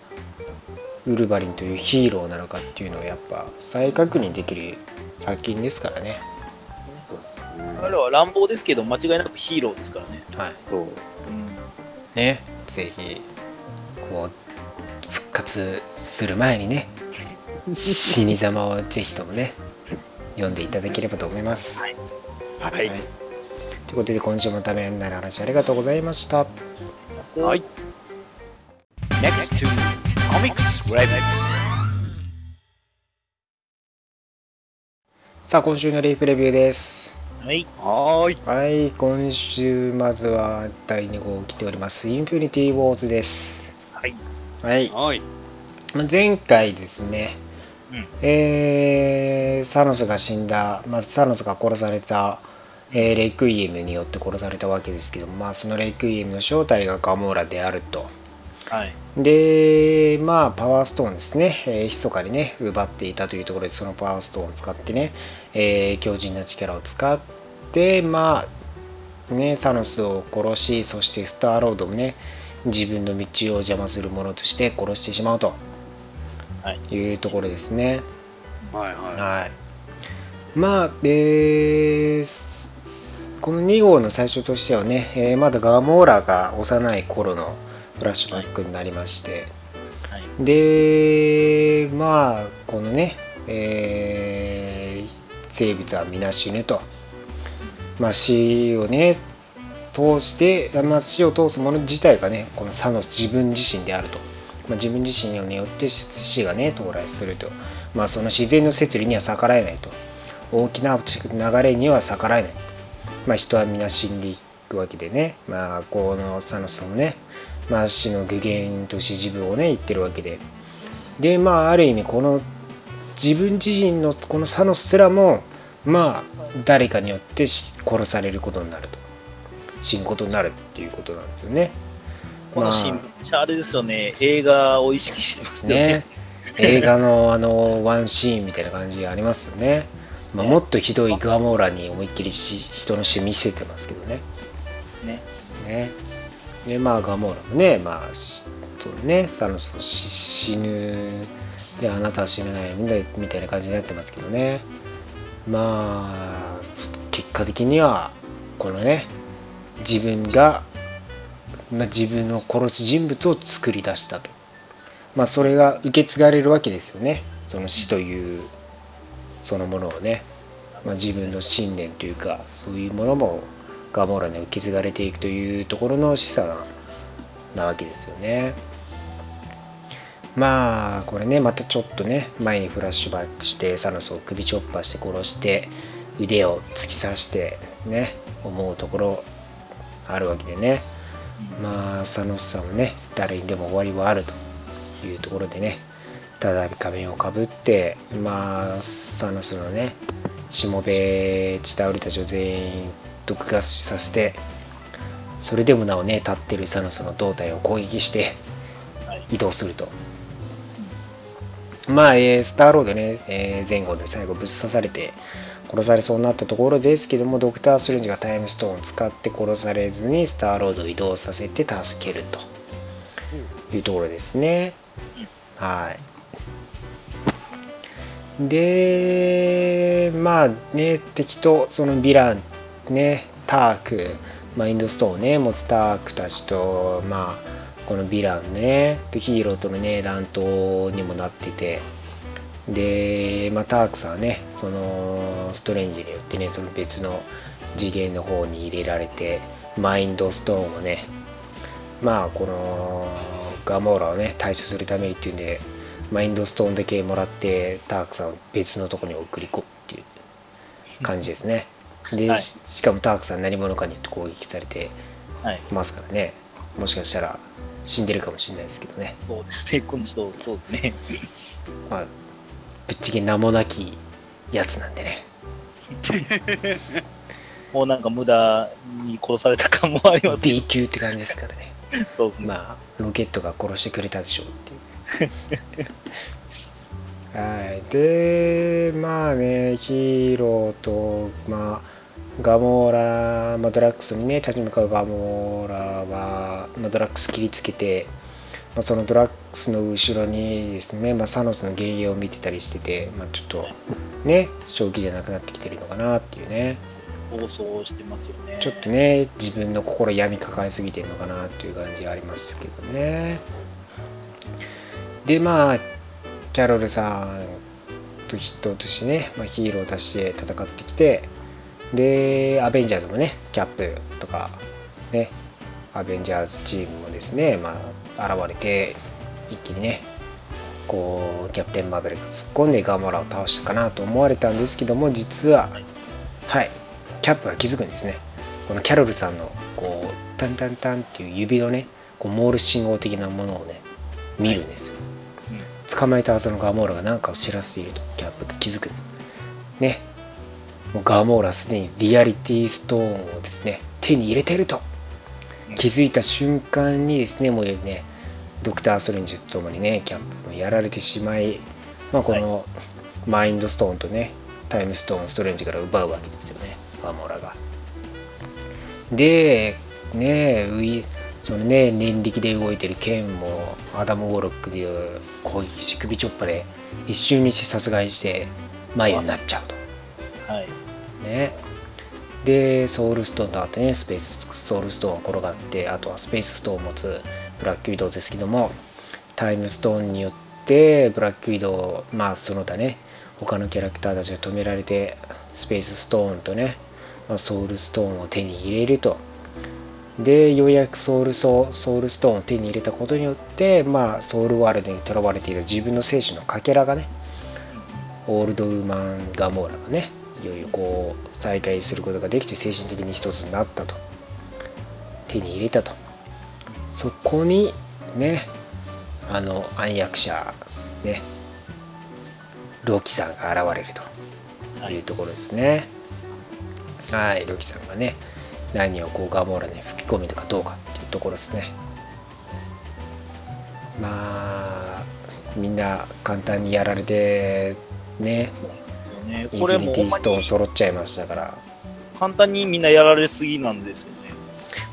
[1.06, 4.78] ウルヴァリンというヒーローなのかっていうのをやっぱ再確認できる
[5.20, 6.18] 作品ですからね。
[7.04, 7.78] そうですね。
[7.80, 10.24] 彼は乱暴ですけど、間違いなくヒーローですからね。
[10.36, 10.56] はい。
[10.62, 10.80] そう。
[11.28, 11.46] うん
[12.16, 13.22] ね、ぜひ、
[14.10, 16.88] こう、復活する前にね、
[17.72, 19.54] 死に様をぜひともね、
[20.34, 21.78] 読んでいただければと思います。
[21.78, 21.96] はい。
[22.60, 22.88] はい。
[22.88, 22.98] とい
[23.92, 26.46] うことで、今週もためになる話ありがとうございました。
[27.36, 27.62] はい。
[29.22, 29.66] Next to
[30.30, 31.56] Comics Review.
[35.44, 37.14] さあ、今週のリーフレビューです。
[37.44, 37.64] はい。
[37.78, 38.38] はーい。
[38.44, 43.72] はい、今週まずは第2号来ております、インフィニティ・ウォーズです。
[43.92, 44.14] はい。
[44.62, 45.20] はい、はい。
[45.94, 47.45] まあ前回ですね、うん。
[48.22, 52.40] えーサノスが死んだ、まあ、サノスが殺された、
[52.92, 58.06] えーレイクイエムによって殺されたわけですけども、まあ、そのレイクイエムの正体がガモーラであると。
[58.68, 58.94] はい。
[59.16, 65.12] で、まあ、パワーストーンですね、えー、密かにね、奪っていたというところで、そのパワーストーンを使ってね、
[65.54, 67.18] えー強靭な力を使っ
[67.72, 68.44] て、ま
[69.30, 72.14] あ、ね、サノスを殺し、そしてスターロードをね、
[72.66, 75.54] 自分の道を邪魔する者として殺してしまうとは
[76.72, 76.94] い。
[76.94, 78.00] いうところですね。
[78.72, 79.50] はいははい。
[80.58, 82.24] まあ、え
[83.40, 87.54] この2号の最初としてはね、えーまだガモーラが幼い頃の
[87.98, 89.46] フラッシュバックになりまして、
[90.10, 90.22] はい。
[90.44, 95.26] でまあこのね、えー
[95.56, 96.82] 生物は皆死ぬと、
[97.98, 99.16] まあ、死をね
[99.94, 104.18] 通して、まあ、死を通すもの自体がねこのサノス自分自身であると、
[104.68, 107.50] まあ、自分自身によって死がね到来すると、
[107.94, 109.90] まあ、その自然の摂理には逆らえないと。
[110.52, 112.52] 大きな流れには逆らえない、
[113.26, 117.16] まあ、人は皆死んでいくわけでね、まあ、このサノスもね、
[117.68, 120.38] まあ、死の具現として自分をね言ってるわけで。
[121.18, 122.40] でまあある意味この
[123.20, 125.42] 自分自身のこのサノスすらも
[125.86, 126.22] まあ
[126.66, 128.98] 誰かによって殺されることになると。
[129.82, 131.70] 死ぬことになるっていうことなんですよね。
[132.56, 135.76] このシーン、めっちゃあれですよね、映画を意識してますよね。
[135.76, 136.04] ね
[136.56, 139.86] 映画のあのワンシーンみたいな感じがありますよね。
[140.34, 144.20] まあ、もっとひどいガモーラに思いっきりし人の死見せてますけどね。
[145.04, 145.20] ね。
[145.66, 145.90] ね
[146.66, 148.44] でまあガモーラもねまあし
[148.80, 151.10] そうねサノス死ぬ
[151.80, 152.74] であなたは死なない
[153.18, 154.60] みたいな感じになってますけどね
[155.46, 156.60] まあ
[157.10, 158.12] 結果的には
[158.58, 159.06] このね
[159.80, 160.62] 自分が、
[161.72, 164.30] まあ、自分の殺す人物を作り出したと。
[165.16, 167.22] まあそれが受け継がれるわけですよね。
[167.48, 168.42] その死という
[169.42, 170.22] そのものをね、
[170.84, 173.40] まあ、自分の信念というかそういうものも
[173.92, 176.56] ガモーラに受け継がれていくというところの示唆
[177.56, 178.54] なわけですよね。
[180.36, 185.68] まあこれねまたちょっとね前にフラッシュバックしてサノスを首チョッパーして殺して
[186.20, 189.24] 腕を突き刺してね思うところ
[190.06, 190.82] あるわけでね。
[191.62, 195.78] まあサノスさんもね誰にでも終わりはあるというところでね
[196.40, 199.94] 再び仮面をかぶってまあサノスのね
[200.50, 202.90] しもべチタウルたちを全員
[203.26, 204.34] 毒ガスさせて
[205.40, 208.32] それでもなおね立ってるサノスの胴体を攻撃して
[209.06, 209.24] はい。
[209.32, 209.88] 移動すると
[211.88, 215.12] まあ、えースターロードね、えー前後で最後ぶっ刺されて
[215.68, 222.24] 殺されそうになったところですけどもドクター・ストレンジがタイムストーンを使って殺されずにスターロードを移動させて助ける
[223.70, 224.74] というところですね。
[225.56, 225.98] はい。
[228.48, 232.42] でまあね敵とそのヴィラン
[232.90, 234.10] ねターク
[234.56, 237.34] マインドストーンね持つタークたちとまあ
[237.86, 241.95] このヴィランねでヒーローとのね乱闘にもなってて。
[242.68, 247.20] で、まあ、タークさんはねそのストレンジによってねその別の
[247.76, 249.40] 次元の方に入れられて
[249.78, 251.04] マインドストーンをね
[252.02, 253.06] まあこの
[253.64, 255.60] ガモーラをね対処するためにっていうんで
[256.12, 261.66] マインドストーンだけもらってタークさんを別のところに送り込むっていう感じですね。
[262.12, 262.38] で、はい。
[262.40, 264.88] ししかもタークさん何者かによって攻撃されて
[265.42, 265.60] はい。
[265.72, 266.32] ますからね。
[266.78, 267.38] もしかしたら
[267.84, 269.16] 死んでるかもしれないですけどね。
[269.26, 270.94] そうですね、この人、そうですね。
[271.90, 272.04] まあ
[272.86, 273.96] ぶっちゃけ名もなき
[274.52, 275.24] やつなんでね。
[277.72, 278.70] もうなんか無駄
[279.04, 281.72] に殺された感もありますけ B 級って感じですからね。
[282.16, 282.42] ど、 そう。
[282.42, 284.50] まあロケットが殺してくれたでしょうっ
[285.18, 285.88] ていう。
[287.38, 287.82] はい。
[287.90, 291.96] でまあねヒーローとまあ
[292.40, 298.06] ガモーラ、まあ、ドラッグスにね立ち向かうガモーラは、まあ、ドラッグス切りつけて、
[298.76, 303.66] まあ、そのドラッグスの後ろにですね、まあ、サノスの幻影を見てたりしてて、まあ、ちょっと
[304.26, 306.76] ね正気じゃなくなってきてるのかなっていうね
[307.30, 308.58] 暴走してますよね。
[308.60, 313.40] ちょっとね自分の心闇抱えすぎてるのかなっていう感じがありますけどね
[315.24, 315.78] でまあ
[316.52, 317.46] キャロルさん
[318.28, 321.28] と筆頭としてね、まあ、ヒーローを出して戦ってきて
[321.94, 324.50] でアベンジャーズもねキャップとか
[325.12, 325.30] ね
[325.94, 327.74] アベンジャーズチームもですね、まあ、
[328.18, 328.96] 現れて
[329.50, 330.00] 一気にね
[330.88, 335.68] こうキャプテン・マーベルが突っ込んでガモラを倒したかなと思われたんですけども実は
[336.48, 336.70] はい
[337.22, 338.16] キャップが気づくんですね。
[338.68, 341.86] このキャロルさんのこうタンタンタンっていう指のね
[342.18, 343.80] こうモールス信号的なものをね
[344.38, 344.94] 見るんですよ、
[345.50, 345.60] うん。
[345.98, 349.04] 捕まえたはずのガモーラが何かを知らせているとキャップが気づくんです。
[349.80, 350.00] ね。
[350.94, 354.80] もうガモーラはすでにリアリティストーンをですね手に入れてると
[355.74, 358.04] 気づいた瞬間にですねもうね
[358.62, 361.60] ドクター・ストレンジとともにねキャップもやられてしまい、
[362.12, 362.64] まあ、この
[363.26, 364.30] マインドストーンとね
[364.68, 367.54] タイムストーンをストレンジから奪うわけですよねガモーラが。
[369.12, 369.76] で
[370.14, 371.04] ねウィ
[371.44, 376.64] そのね念力で動いてる剣もアダム・ウォロックでいう攻撃し首チョッパで
[377.06, 378.48] 一瞬にして殺害して
[378.96, 379.74] 眉になっちゃうと。
[380.52, 380.68] はい。
[381.22, 381.52] ね
[382.46, 387.20] でソウルストーンとあとねスペースソウルストーンが転がってあとはスペースストーンを持つ
[387.58, 388.70] ブラックウィドウですけども
[389.34, 390.32] タイムストーンによっ
[390.64, 392.98] てブラックウィドウまあその他ね
[393.40, 395.18] 他のキャラクターたちが止められて
[395.54, 396.76] スペースストーンとね、
[397.28, 399.16] ま、ソウルストーンを手に入れると。
[400.20, 407.06] でようやくソウルソソウルストーンを手に入れたことによって、まあ、ソウルワールドにとらわれていた自分の生死のかけらがね
[408.26, 410.10] オールドウーマンガモーラがね
[410.42, 413.94] いよいよこう再会することができて精神的に一つになったと。
[415.28, 415.92] 手に入れたと。
[416.92, 417.72] そこに
[418.16, 418.42] ね
[419.30, 420.54] あの暗躍者
[421.04, 421.20] ね
[422.84, 424.02] ロキさんが現れると。
[424.90, 424.98] い。
[425.00, 425.88] うところですね。
[427.10, 427.46] はい。
[427.46, 428.14] ロキさんがね
[428.74, 431.64] 何をこうガモーラに吹き込めるかどうかっていうところですね。
[434.00, 435.02] まあ
[435.56, 437.76] みんな簡単にやられて
[438.20, 438.50] ね
[439.26, 439.48] ね。
[439.52, 441.58] インこれもフィニティストーン揃っちゃいましたから
[442.18, 444.16] 簡単にみんなやられすぎなんですよね。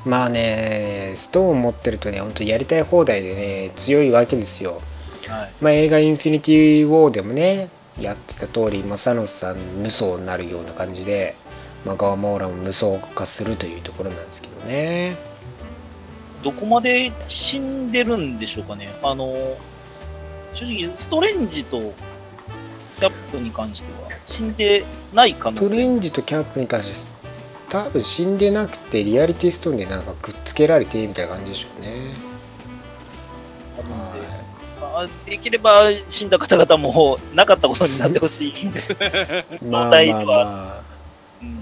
[0.06, 4.82] まあねストーン持ってるとね本当やりたい放題でね強いわけですよ
[5.28, 5.52] はい。
[5.62, 7.70] まあ、映画「インフィニティ・ウォー」でもね
[8.00, 11.36] やってた通り、まあ、サノスさん無双になるような感じで、
[11.86, 15.16] まあ、ガーマオーラも無双化するというところなんですけどね
[16.44, 18.90] どこまで死んでるんでしょうかね。
[19.02, 19.34] あの、
[20.54, 21.94] 正直、ストレンジと
[23.04, 27.12] キャップに関しては死んでない可能トレ性ンジとキャップに関して
[27.70, 32.14] 多分死んでなくてリアリティストーンでなんかくっつけられてみたいな感じでしょうね。
[33.78, 34.28] あるんで、
[34.80, 38.54] まあ、できれば死んだ方々もなかったことになってほしい。
[39.66, 40.84] まあまあまま
[41.42, 41.58] うん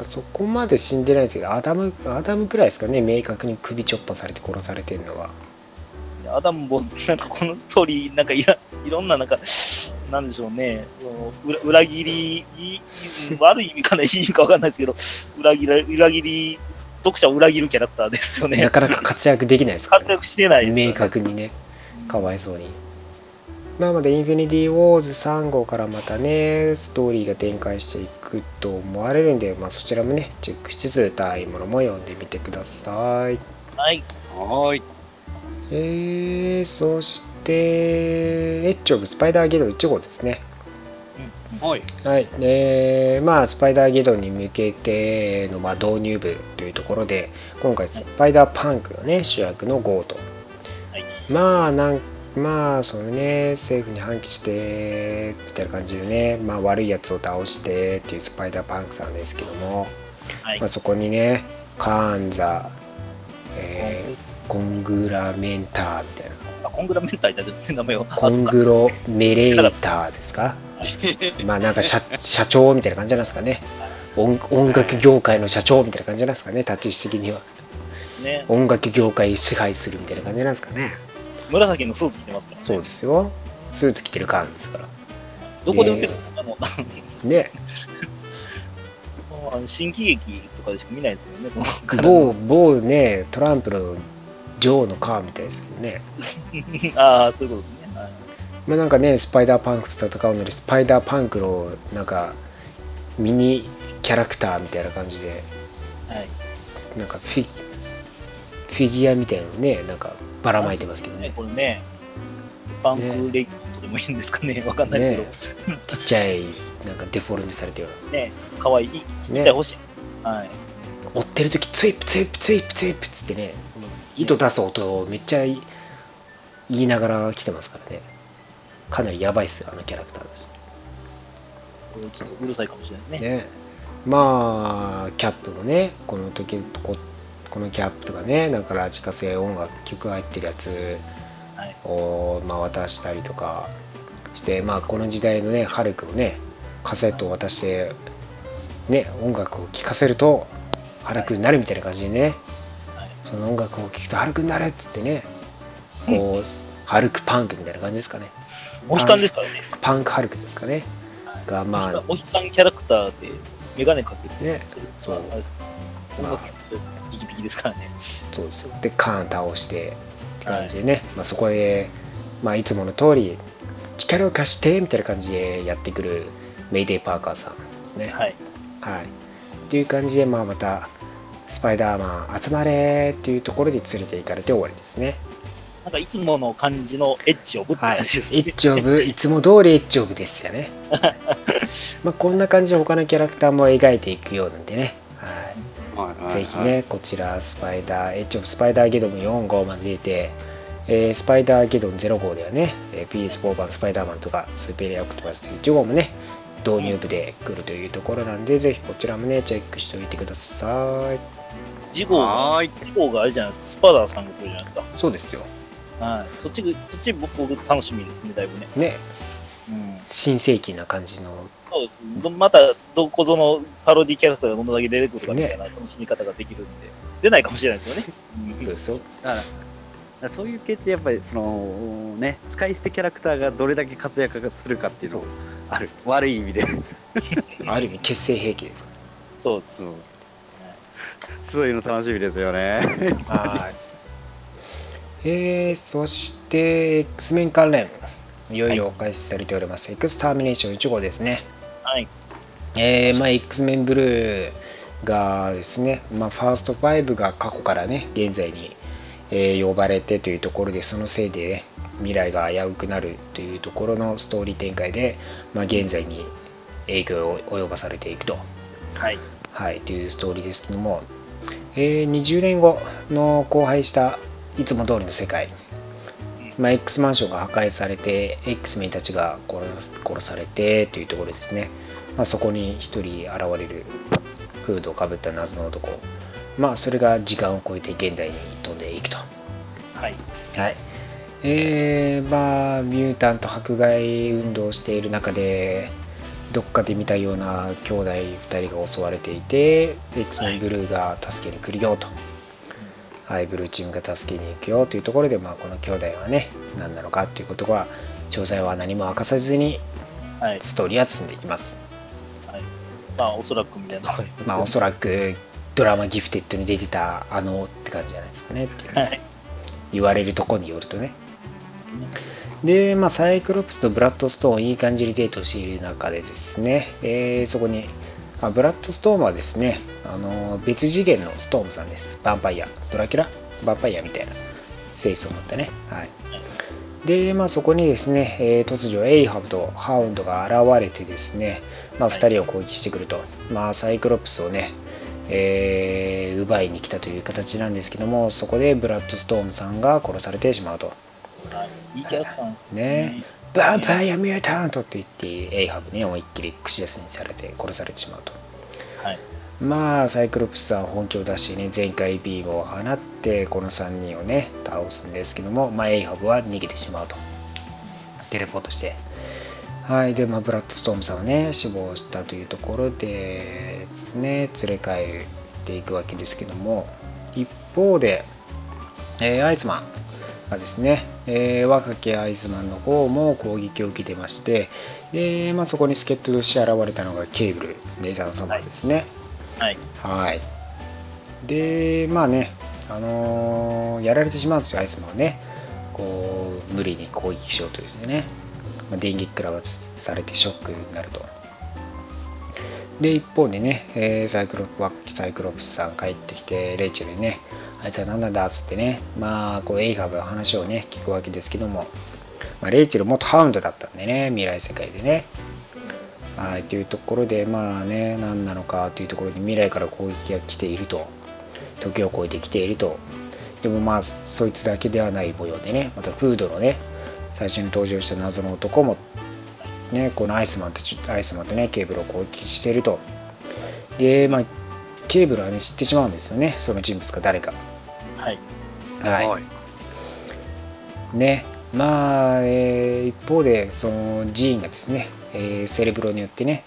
[0.00, 5.30] あ、そこまで死んでないですけどアダムアダムくらいですかね明確に首ちょっぱされて殺されてるのは。
[6.28, 9.38] アダムも、なんかこのストーリー、なんかいらいろんな、なんか、
[10.10, 10.86] なんでしょうね、
[11.44, 12.80] 裏裏切り、いい
[13.38, 14.96] 悪い意味かな、 いい意味かわかんないですけど、
[15.38, 16.58] 裏切り、裏切り、
[16.98, 18.62] 読者を裏切るキャラクターですよね。
[18.62, 21.50] なかなか活躍できないですから、活躍してないね明確にね
[22.08, 22.66] かわいそうに。
[23.78, 33.38] まあまだインフィニティ・ウォーズ3号からまたね、ストーリーが展開していくと思われるんで、まあそちらもね、チェックしつつ、タイインものも読んでみてください。
[33.76, 34.02] はい。
[34.36, 34.82] はーい。
[35.72, 40.40] えー、そして、エッジ・オブ・スパイダーゲドン1号ですね。
[41.60, 41.82] はい。
[42.04, 42.26] はい。
[42.38, 47.30] で、まあ、スパイダーゲドンに向けての、まあ、導入部というところで、
[47.62, 50.16] 今回、スパイダーパンクのね、主役のゴート。
[50.92, 51.04] はい。
[51.28, 52.00] まあなん
[52.36, 59.86] まあそのね政府に反旗してみたいな感じでね、まあ、悪いやつを倒してっていうスパイダーパンクさんですけども、
[60.42, 60.68] はいまあ、。
[60.68, 61.44] そこにね
[61.78, 62.70] カーンザ、
[63.56, 66.36] えーコングラメンターみたいな。
[66.64, 68.04] あコングラメンターいたって名前を。
[68.04, 70.56] コングロメレーターですか？
[71.46, 73.62] まあなんか社社長みたいな感じなんですかね。
[74.16, 77.40] 音音楽業界の社長みたいな感じなんですかね立ち位置的には。
[78.24, 78.44] ね。
[78.48, 80.94] 音楽業界支配するみたいな感じなんですかね。
[81.50, 82.66] 紫のスーツ着てますから、ね。
[82.66, 83.30] そうですよ。
[83.72, 84.84] スーツ着てるカーンですから。
[85.64, 86.56] どこで売ってるんですか、 あの、
[87.30, 87.52] ね。
[89.52, 93.96] あの新喜劇とかでしか見ないですよね、某某ねトランプの
[94.60, 96.02] 女王のカーみたいですけどね。
[96.96, 98.00] ああ、そういうことですね。
[98.00, 98.10] はい。
[98.66, 102.34] まあなんかねスパイダーパンクと戦うのにスパイダーパンクのなんか
[103.18, 103.68] ミニ
[104.02, 105.42] キャラクターみたいな感じで
[106.08, 106.28] はい。
[106.98, 107.46] なんかフィ
[108.68, 111.32] フィギュアみたいなのねなんかばらまいてますけどね。
[111.34, 111.82] これね、
[112.82, 115.24] パンクレイキとでもいいんですかね、わかんないけど、
[115.86, 116.44] ちっちゃい
[116.86, 118.86] なんかデフォルメされてるよね、かわい。
[118.86, 119.02] い、ね。
[119.28, 119.76] 見てほしい。
[120.26, 120.50] はい。
[121.14, 123.54] 追ってる時ツイップツイップツイップツイップっつってね
[124.16, 125.60] 糸出す音をめっちゃ言
[126.68, 128.02] いながら来てますからね
[128.90, 130.50] かなりやばいっすよあのキャラクターだし
[132.12, 133.38] ちょっとうるさいかもしれないね。
[133.38, 133.46] ね
[134.06, 136.96] まあキャップもねこの時こ
[137.50, 140.98] このキャップとかねなんかラジカセ音楽曲入ってるやつ
[141.56, 141.76] はい。
[141.84, 143.68] を、まあ、渡したりとか
[144.34, 146.38] してまあこの時代のねハルクをね
[146.84, 147.92] カセットを渡して
[148.88, 150.46] ね音楽を聴かせると
[151.04, 152.34] ハルクになるみたいな感じでね、はい。
[153.24, 155.22] その音楽を聴くとハルクになるっつってね。
[156.06, 156.44] こう、
[156.86, 158.30] ハルクパンクみたいな感じですかね。
[158.88, 159.62] モヒカンですからね。
[159.80, 160.82] パンクハルクですかね。
[161.46, 163.30] がまあモヒカンキャラクターで
[163.76, 164.62] メガネかけて、ね。
[164.66, 165.52] そうあれです
[166.18, 166.76] 音楽聴くと
[167.10, 167.88] ビキビキですからね。
[168.32, 168.74] そうですよ。
[168.82, 171.88] でカーン倒してって感じでね、まあ、そこで、
[172.42, 173.38] まあ、いつもの通り
[173.98, 176.26] 力を貸してみたいな感じでやってくる
[176.70, 177.52] メイデイ・パーカーさ
[177.96, 178.08] んね。
[178.08, 178.34] はい。
[178.80, 179.06] はい、
[179.70, 180.88] っていう感じで、まあ、また
[181.46, 185.14] スパイダーマン集まれっていうところで連れて行かれて終わりですね。
[185.84, 188.38] なんかいつもの感じのエッジをぶってはいエ感じですね。
[188.40, 190.70] ッジオブいつも通りエッジオブですよね。
[192.02, 194.94] まあ、こんな感じで他のキャラクターも描いていくようなんでね、
[195.96, 196.08] はい。
[196.08, 196.24] はい。
[196.24, 200.30] はいぜひね、こちら、スパイダー、エッジオブスパイダーゲドン4号まで出て、
[200.88, 206.10] えースパイダーゲドン0号ではね、えー PS4 版スパイダーマンとか、スーペリアオクトパス1号もね、
[206.64, 211.18] 導入部で来るというところなんで、ぜひこちらもね、チェックしておいてください。
[211.90, 214.82] 次号が、はーい次号があれじゃないですか、スパダーさんが来るじゃないですか。
[214.96, 215.42] そうですよ。
[215.98, 216.38] はい。
[216.38, 218.68] そっちが、そっち僕楽しみですね、だいぶね。
[218.76, 218.96] ね、
[219.68, 219.98] うん。
[220.08, 221.98] 新世紀な感じの、そうです。
[222.22, 226.90] どまた、どこぞのパロディキャラクターがどんだけ出てくるかみたいな楽しみ方ができるんで、
[227.22, 228.02] 出ないかもしれないですよね。
[228.64, 228.94] そうですよ。
[228.96, 229.69] だからだから
[230.28, 235.24] そういう系ってやっぱりそのね使い捨てキャラクターがどれだけ活躍するかっていうの
[235.70, 236.64] ある悪い意味で
[237.66, 238.84] ある意味、結成兵器です。
[239.42, 239.90] そうです。
[241.42, 242.80] そういうの楽しみですよね
[243.26, 245.28] はい。
[245.28, 247.90] えー、そして、X メン関連、
[248.50, 249.92] いよいよ開始されております。
[249.92, 251.42] エクスターミネーション1号ですね。
[251.82, 252.08] はい。
[252.76, 254.52] えー、まあ、X メンブルー
[255.04, 258.76] がですね、まあ、ファースト5が過去からね、現在に、
[259.30, 261.64] えー呼ばれてというところで、そのせいで、ね、
[261.98, 265.18] 未来が危うくなるというところのストーリー展開で、
[265.54, 266.24] まあ、現在に
[266.86, 268.36] 影響を及ばされていくと。
[268.94, 269.18] はい。
[269.52, 271.02] はい、というストーリーですけども、
[271.76, 272.78] えー20年後
[273.10, 274.18] の荒廃した
[274.58, 275.48] いつも通りの世界、
[276.58, 281.70] まあ、X マンションが破壊されて X メンたちが殺殺されてというところですね、
[282.16, 283.84] まあ、そこに一人現れる
[284.66, 285.88] フードをかぶった謎の男
[286.60, 289.16] まあそれが時間を超えて現代に飛んでいくと。
[289.16, 290.14] はい。
[290.56, 290.76] はい。
[291.42, 295.90] えー、まあミュータント迫害運動をしている中で
[296.52, 302.08] どっかで見たような兄弟2人が襲われていて X メンブルーが助けに来るよと、
[303.24, 307.86] はい、ブルーチームが助けに行くよというところで、まあ、この兄弟はね何なのかということは
[308.32, 309.80] 詳細は何も明かさずに
[310.40, 310.60] はい。
[310.62, 311.76] ストーリーは進んでいきます、
[312.46, 312.62] はい。
[313.16, 314.10] まあ、おそらくみたいな。
[314.46, 315.34] まあ、おそらく
[315.74, 319.20] ドラマギフテッドに出てたあのって感じじゃないですかねっていうはい。
[319.92, 321.12] 言われるところによるとね
[322.64, 327.86] で、まあ、サイクロプスとブラッドストーンいい感じにデートしている中でですね、えーそこに、
[328.42, 332.20] まあブラッドストーンはですね、あの別次元のストームさんです。
[332.22, 333.28] ヴァンパイア、ドラキュラ？
[333.64, 334.32] ヴァンパイアみたいな
[334.94, 335.70] 性質を持ってね。
[335.88, 336.08] はい。
[337.06, 341.62] で、まあ、そこにですね、えー突如エイハブとハウンドが現れてですね、
[341.98, 344.70] まあ、はい2人を攻撃してくると、まあ、サイクロプスをね、
[345.30, 350.92] えー奪いに来たという形なんですけども、そこでブラッドストームさんが殺されてしまうと。
[351.50, 351.64] は
[351.94, 351.98] い。
[351.98, 353.24] いいキャラクターなんですね、
[353.54, 358.32] ヴァンパイアミュータントって言って、エイハブね、思いっきり串刺しにされて殺されてしまうと。
[359.02, 359.18] はい。
[359.60, 367.16] まあ、サイクロプスさん本気を出してね、全開ビームを放って、この3人をね、倒すんですけども、まあ、エイハブは逃げてしまうと。
[368.30, 368.96] テレポートして。
[369.90, 370.14] はい。
[370.14, 376.86] で、まあ、ブラッドストームさんはね、死亡したというところでですね、連れ帰っていくわけですけども、
[377.34, 378.22] 一方で、
[379.20, 379.82] えーアイスマン
[380.50, 384.68] がですね、えー若きアイスマンの方も攻撃を受けてまして、
[385.12, 389.04] で、まあ、そこに助っ人として現れたのがケーブル、レーザー様ですね。
[389.58, 389.78] はい。
[390.00, 390.40] はい。
[391.48, 392.52] で、まあね、
[392.88, 395.40] あのーやられてしまうんですよ、アイスマンはね。
[395.94, 398.22] こう、無理に攻撃しようとですね。
[398.90, 401.24] ま、電撃食らわされてショックになると。
[403.00, 407.40] で、一方でね、えーサイクロプ若きサイクロプスさん帰ってきて、レイチェルにね、
[407.82, 411.86] あいつは何なんだっつってね、まあ、こう、エイハブの話をね、聞くわけですけども、
[412.60, 415.24] まあ、レイチェル元ハウンドだったんでね、未来世界でね。
[416.36, 421.06] はい、というところで、まあね、何なのかというところで未来から攻撃が来ていると、
[421.80, 422.98] 時を超えてきていると、
[423.62, 426.76] でもまあ、そいつだけではない模様でね、またフードのね、
[427.32, 428.96] 最初に登場した謎の男も、
[429.92, 432.98] ね、このアイスマンとアイスマンとね、ケーブルを攻撃していると。
[433.98, 434.44] で、まあ、
[435.08, 437.52] ケーブルはね、知ってしまうんですよね、その人物が誰か。
[438.16, 438.38] はい。
[439.02, 439.28] はい。
[439.28, 439.42] はい
[441.14, 446.64] ね、まあ、えー一方で、その寺院がですね、えーセレブロによってね、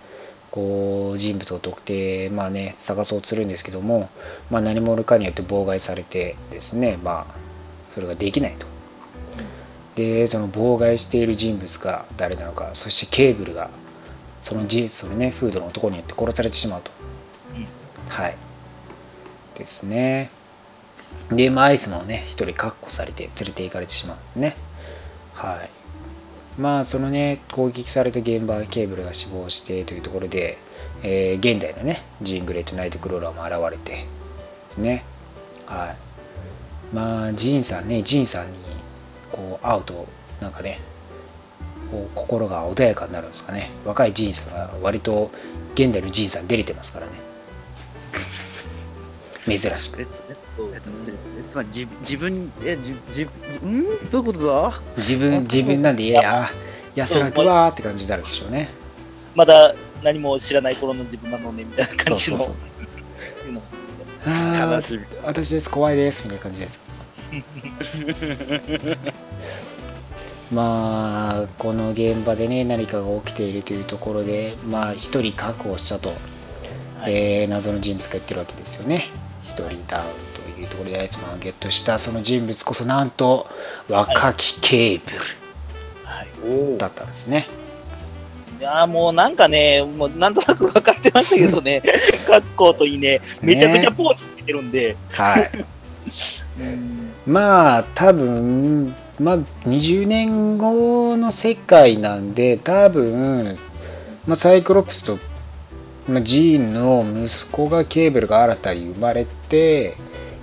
[0.52, 4.10] こう人物を特定、まあね、探そうとするんですけども、
[4.52, 7.36] まあ、何者かによって妨害されてですね、まあ、
[7.94, 8.68] それができないと。
[9.96, 13.70] で、その妨害している人物が誰なのか、そしてケーブルが、
[14.42, 16.92] そのじそのね、フードの男によって殺されてしまうと。
[17.56, 17.68] うん。
[18.10, 18.38] はい。
[19.56, 20.30] ですね。
[21.32, 24.56] で、まあ、アイスマンをね、一人確保されて連れて行かれてしまうんですね。
[25.34, 25.70] はい。
[26.58, 30.58] まあ、そのね、攻撃された現場、ケーブルが死亡してというところで、
[31.02, 34.08] えー現代のね、ジーン・グレイとナイト・クローラーも現れて、で
[34.70, 35.04] すね。
[35.66, 35.96] は
[36.92, 36.96] い。
[36.96, 38.60] まあ、ジーンさんね、ジーンさんに、
[39.34, 40.08] こう、会うと、
[40.40, 40.80] なんかね、
[41.94, 45.30] こう心が穏やかになるんですかね若いジーンさんが割と
[45.76, 47.14] 現代のジーンさん出れてますからね
[49.46, 50.36] 珍しくえつえ
[50.76, 50.92] えつ
[51.40, 53.26] えつまり自自分えじ自
[53.60, 56.50] 分んどういうことだ自分自分なんでいや
[56.96, 58.70] 安らくわーって感じになるでしょうね
[59.36, 62.38] まだ何も知らない頃の自分なのね、みたいな感じの。
[62.38, 62.54] そうそ
[63.46, 63.62] ういうの
[64.26, 66.80] あー悲しみ私です怖いですみたいな感じです
[70.54, 76.10] まあこの現場でね何かが起きているというところでまあ一人確保したと、
[77.00, 77.14] はい。
[77.14, 79.10] えー謎の人物が言ってるわけですよね。
[79.44, 80.06] 一人ダウン
[80.56, 82.00] というところであいつもゲットした。
[82.00, 83.48] その人物こそなんと
[83.90, 85.12] 若きケーブ
[86.06, 86.72] はい。
[86.72, 87.48] ルだったんですね、
[88.60, 91.82] いやーもうなんかね、もうなんとなく分かってましたけどね、
[92.28, 95.52] 格好といいね、めちゃくちゃポーチつけてるんで、はい。
[96.60, 97.14] うん。
[97.26, 103.58] まあ多分、まあ、20年後の世界なんで多分、
[104.28, 105.20] まあ、サイクロプスと、
[106.08, 109.96] まあ、ジーンの息子がケーブルが新たに生まれて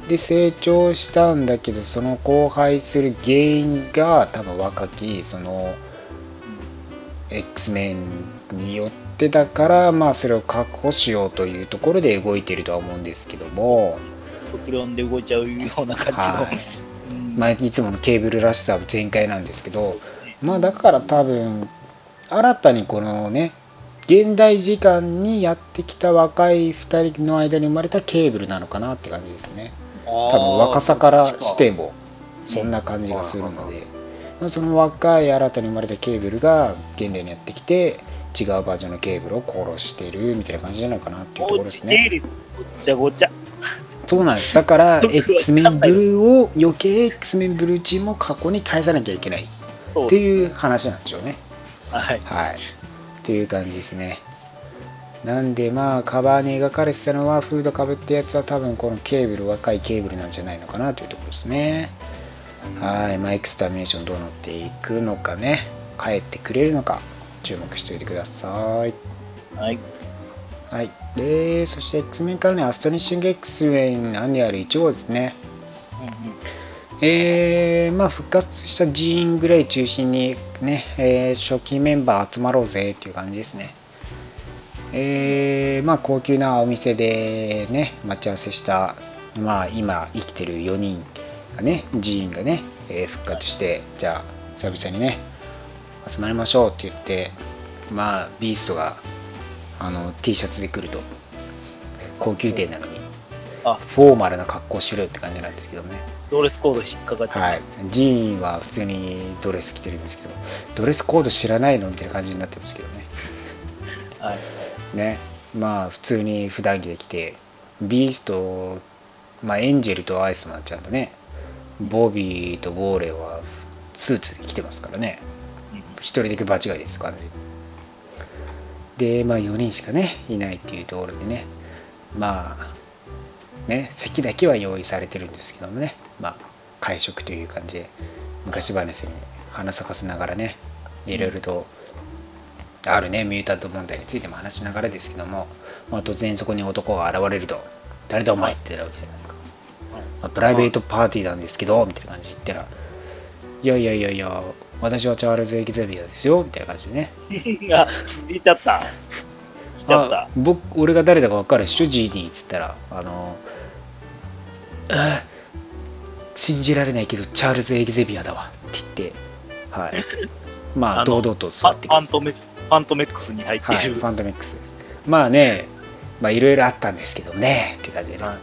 [0.08, 5.74] で成長したんだけどその荒廃する原因が多分若きその
[7.28, 7.98] X メン
[8.52, 13.98] によってだから、まあ、それを確保しようというところで動いているとは思うんですけども。
[14.50, 16.16] 極論で動いちゃうような感じの。
[16.16, 16.79] はいうん
[17.36, 19.98] まあ、いつものケーブルらしさは全開なんですけど、
[20.42, 21.68] まあ、だから多分
[22.28, 23.52] 新たにこのね
[24.06, 29.72] 現代時間にやってきた若い2人の間に生まれたケーブルなのかなって感じですね
[30.04, 31.92] 多分若さからしても
[32.46, 33.84] そんな感じがするので、
[34.40, 38.00] まあその若い新たに生まれたケーブルが現代にやってきて
[38.38, 42.20] 違うバージョンのケーブルを殺してるみたいな感じじゃないかなっていうところですね。
[42.20, 43.30] ごっちゃごちゃ。
[44.10, 44.54] そうなんです。
[44.56, 51.36] だから、X メンブルーを余計 X メンブルーチームを過去に返さなきゃいけないっていう話なんでしょうね。
[51.92, 52.20] はい。
[52.24, 52.56] はい。
[52.56, 52.58] っ
[53.22, 54.18] ていう感じですね。
[55.24, 61.92] なんでまあカバーに描かれてたのはフードかぶったやつは多分このケーブル若いケーブルなんじゃないのかなというところですね。
[62.80, 63.18] はい。
[63.18, 65.60] まあエクスターミネーションどうなっていくのかね。
[66.02, 67.00] 帰ってくれるのか
[67.44, 68.48] 注目しておいてくださ
[68.88, 68.92] い。
[69.56, 69.78] はい。
[70.70, 70.90] はい。
[71.16, 75.34] で、そして X メンからね、アストニッシング X メンアニュアル1号ですね。
[77.02, 83.74] えーまあ、復活したジーン・グレイ中心に、ねえー初期メンバー集まろうぜっていう感じですね。
[84.92, 88.94] えーまあ、高級なお店で、ね、待ち合わせした、
[89.40, 91.02] まあ、今生きてる4人
[91.56, 94.24] がね、ジーンがね、えー復活して、じゃあ
[94.56, 95.18] 久々にね、
[96.06, 97.30] 集まりましょうって言って、
[97.90, 98.98] まあ、ビーストが
[99.80, 101.00] あの T シャツで来ると、
[102.20, 102.92] 高級店なのに、
[103.64, 105.96] あ、フォーマルな格好しろよって感じなんですけどね。
[106.30, 107.60] ドレスコード引っかかっちゃはい、
[107.90, 110.34] ジーンは普通にドレス着てるんですけど、
[110.76, 113.04] ドレスコード知らないのみたいな感じになってますけどね。
[114.20, 114.22] う。
[114.22, 114.96] はい。
[114.96, 115.18] ね、
[115.58, 117.34] まあ普通に普段着で着て、
[117.80, 118.78] ビースト、
[119.42, 121.12] まあエンジェルとアイスマンちゃんとね、
[121.80, 123.40] ボビーとウォーレンは
[123.96, 125.20] スーツで着てますからね、
[126.00, 127.49] 一人だけ場違いです完全に。
[129.00, 131.46] で、まあ4人しかね、いないっていうところでね、
[132.18, 132.74] まあ、
[133.66, 136.36] ね、席だけは用意されてるんですけどもね、まあ、
[136.80, 137.88] 会食という感じで、
[138.44, 139.08] 昔話に
[139.52, 140.56] 花咲かせながらね、
[141.06, 141.66] いろいろと、
[142.86, 145.46] あるね、ミュータント問題についても話しながらですけども、
[145.90, 147.58] まあ、突然そこに男が現れると、
[148.08, 149.34] 誰だお前ってなるわけじゃないですか。
[150.20, 152.68] まあプライベートパーティーなんですけど、みたいな感じで言ったら、
[153.62, 154.42] いやいやいやいや、
[154.80, 157.10] 私はチャールズ・エグゼビアですよ、みたいな感じでね。
[157.74, 157.86] あ、
[158.28, 158.82] 出ちゃった。
[159.78, 160.16] 来ちゃった。
[160.22, 160.28] あ。
[160.36, 162.74] 僕俺が誰だか分かるでしょ？GD っつったら。
[162.90, 163.36] あの
[164.90, 165.22] あ
[166.34, 169.12] 信じられないけどチャールズ・エグゼビアだわって言って。
[169.70, 170.04] はい。
[170.76, 173.76] まあ堂々と座ってファントメ、ファントメックスに入ってはい。
[173.88, 174.54] ファントメックス。
[175.06, 175.66] まあね
[176.20, 178.36] まあいろいろあったんですけどねって感じでね、はい。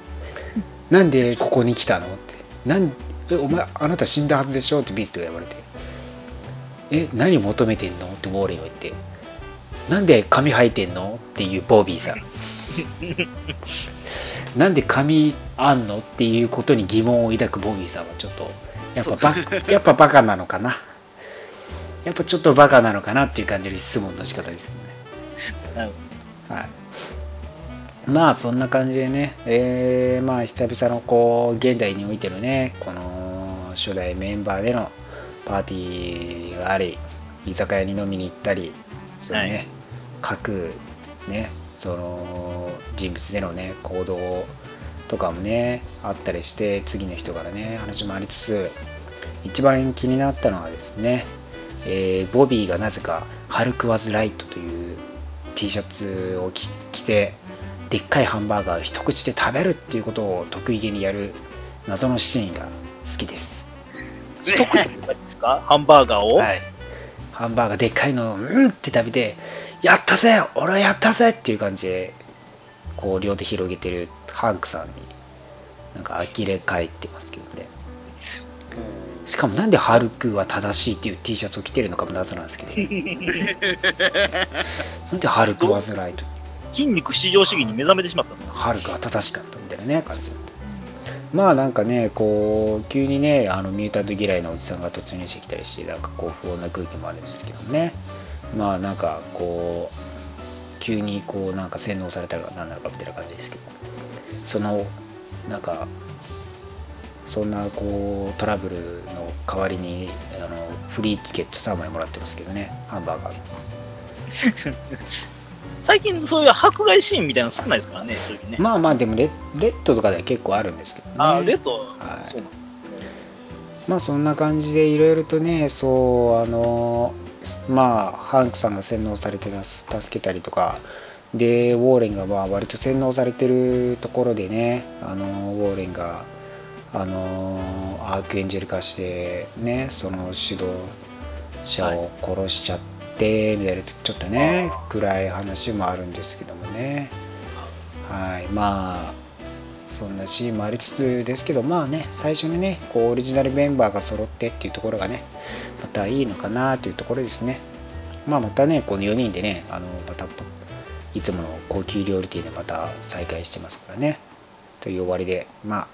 [0.93, 2.05] なんでここに来たの？
[2.07, 2.35] って。
[2.65, 2.91] なん
[3.31, 4.81] えお前あなた死んだはずでしょ？
[4.81, 5.55] ってビーストが言われて
[6.91, 8.07] え何求めてんの？
[8.07, 8.93] ってウォーレンは言って。
[9.89, 11.19] なんで髪生えてんの？
[11.31, 12.21] っていうボビーさん。
[14.57, 15.99] なんで髪あんの？
[15.99, 18.51] っていうことに疑問を抱くボビーさんはちょっと
[18.95, 19.35] やっぱバ
[19.71, 20.75] やっぱバカなのかな？
[22.05, 23.23] やっぱちょっとバカなのかな？
[23.25, 24.71] っていう感じの質問の仕方ですよ
[25.75, 25.81] ね。
[25.81, 25.91] はい。
[26.59, 26.67] はい。
[28.09, 34.89] まあそんな感じでね、えーまあ久々のこう現代においてのね、この初代メンバーでの
[35.47, 36.97] パーティーがあり、
[37.45, 38.73] 居酒屋に飲みに行ったり、
[39.29, 39.67] ねはい。
[40.21, 40.71] 各
[41.29, 44.45] ね、その人物でのね、行動
[45.07, 48.71] とかもね、あったりして、次の人からね、話もありつつ、
[49.45, 51.25] 一番気になったのはですね、
[51.85, 54.97] えーボビーがなぜかハルクワズライトという
[55.55, 57.33] T シャツを着着て
[57.89, 61.33] でっかいハンバーガーを一口で食べるっていうことを得意げにやる
[61.87, 62.65] 謎のシーンが
[63.05, 63.65] 好きです
[64.45, 65.61] 一口ですか？
[65.65, 66.61] ハンバーガーを、はい、
[67.31, 69.35] ハンバーガーでっかいのをうんって食べて
[69.81, 72.13] やったぜ俺はやったぜっていう感じで
[72.95, 74.93] こう両手広げてるハンクさんに
[75.95, 77.65] なんか呆れ返ってますけどね。
[79.25, 82.71] しかもなんでハルクは正しいっていう T シャツを着てるのかも謎なんですけど
[85.11, 86.23] なんでハルクはずらいと。
[86.71, 88.45] 筋肉至上主義に目覚めてしまったんだ。
[88.53, 90.51] ハルクは正しかったみたいなね感じだった
[91.33, 97.93] まあなんかねこう急にねあのミュータント嫌いなおじさんが突入してきたりしてなんかこう不穏な空気もあるんですけどね。
[98.55, 103.61] まあなんかこう急にこうなんか洗脳されたら何なのかみたいな感じですけど。
[104.47, 104.85] その
[105.49, 105.87] なんか
[107.25, 113.37] そんなこうトラブルの代わりにあのフリーチケット3枚もらってますけどねハンバーガー。
[115.87, 118.57] 最近そういう迫害シーンみたいなの少ないですからね、正直ね。
[118.59, 121.15] まあまあでもレレッドとかでは結構あるんですけどね。
[121.17, 122.29] あ、レッド、はい。
[122.29, 122.47] そうな
[123.87, 127.13] まあそんな感じでいろいろとねそうあの
[127.69, 130.77] まあハンクさんが洗脳されて助けたりとか
[131.33, 136.25] でウォーレンがまあ割と洗脳されてるところでねあのウォーレンが
[136.93, 140.65] あのアークエンジェル化してねその指導
[141.63, 142.79] 者を殺しちゃっ
[143.17, 147.09] てみたいなちょっとね暗い話もあるんですけどもね。
[148.09, 149.13] はいまあ
[149.89, 155.23] そんなシーンもありつつですけどまあね最初にねこうオリジナルメンバーが揃ってっていうところがね
[155.81, 157.59] またいいのかなというところですね。
[158.27, 160.25] まあまたねこの4人でねあのまた
[161.15, 164.19] いつもの高級料理店でまた再開してますからね。
[164.81, 165.87] という終わりでまあ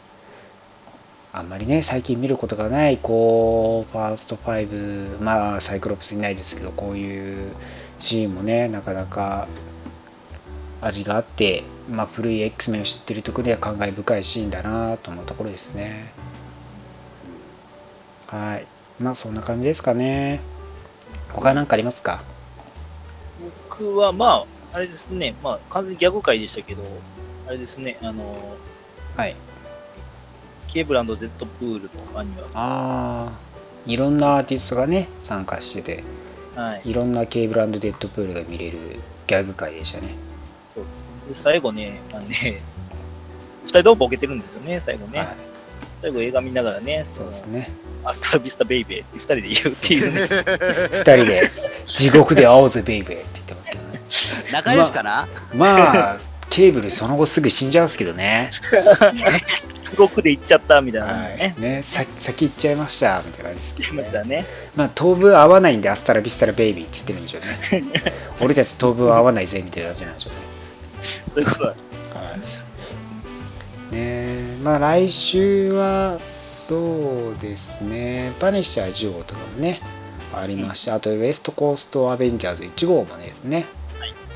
[1.36, 7.52] あんまりね最近見ることがないこうファースト5まあサイクロプスいないですけどこういう
[8.00, 9.48] シーンもねなかなか
[10.80, 16.12] 味があって、まあ、古い X メンを知ってるところでは感慨深いシーンだなと思うところですね。
[18.28, 18.66] はい。
[19.00, 20.42] まあそんな感じですかね。
[21.32, 22.22] 他何かありますか？
[23.70, 26.84] 僕はまあ、あれですね、まあ、完全にギャグ界でしたけど、
[27.48, 28.56] あれですね、あの、
[29.16, 29.36] はい
[30.74, 33.32] ケーブランド・デッドプールのアニメは、ああ
[33.86, 36.04] いろんなアーティストがね参加してて。
[36.56, 38.78] はい、いろんなケーブランド・デッドプールが見れる
[39.26, 40.14] ギャグ界でしたね。
[40.76, 40.84] そう。
[41.30, 42.62] で最後ね、あのね、
[43.64, 45.20] 二人ともボケてるんですよね、最後ね。
[45.20, 45.28] はい。
[46.02, 47.72] 最後映画見ながらね、そうですね。
[48.04, 50.22] Hasta la vista baby って二人で言うっていうね。
[50.94, 51.52] 二人で
[51.86, 54.02] 地獄で会おうぜベイベーって言ってますけどね。
[54.52, 56.18] 仲良しかな、まあ
[56.52, 58.52] ケーブルその後すぐ死んじゃうんですけどね
[59.94, 61.62] 地獄で行っちゃったみたいなはねい、。
[61.62, 64.46] ねさ先行っちゃいましたみたいな感じ言いましたね。
[64.76, 70.54] まあ当分会わないんで Hasta la vista baby って言ってるんでしょうね 俺たち当分会わないぜみたいな感じなんでしょうね
[71.04, 71.68] そういうことだ。
[71.70, 72.40] はい。
[72.40, 72.44] ね
[73.94, 76.18] えまあ来週は、
[76.68, 79.82] そうですね、パニッシャー10号とかもね、
[80.34, 83.66] ありまして、あとウエストコーストアベンジャーズ1号もねですね、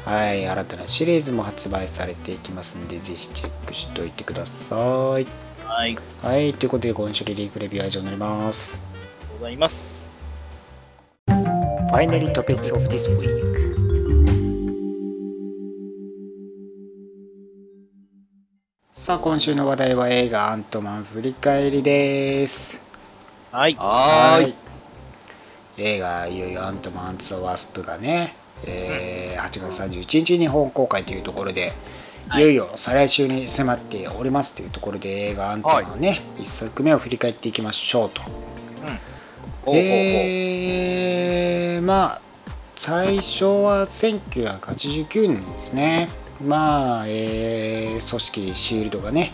[0.05, 5.46] はい、新たなシリーズも発売されていきますんで、ぜひチェックしておいてください。
[5.67, 8.79] はい、はい、ということで今週リリークレビューは以上になります。
[9.37, 10.01] ございます。
[11.91, 13.27] Finally Topics of this week
[18.91, 22.79] さあ今週の話題は映画アントマン振り返りです
[23.51, 23.75] はい。
[23.75, 24.55] はーい。
[25.77, 31.73] 映画いよいよアントマンワスプがね、えー8月31日に本公開というところで、は
[32.33, 32.39] い。
[32.39, 38.21] い、よいよ再来週に迫っておりますというところで映画アントマンのね、一作目を振り返っていきましょうと。
[39.65, 39.75] うん。
[39.75, 42.21] えーまあ
[42.75, 46.09] 最初は1989年ですね。
[46.45, 49.31] まあ、えー組織シールドがね、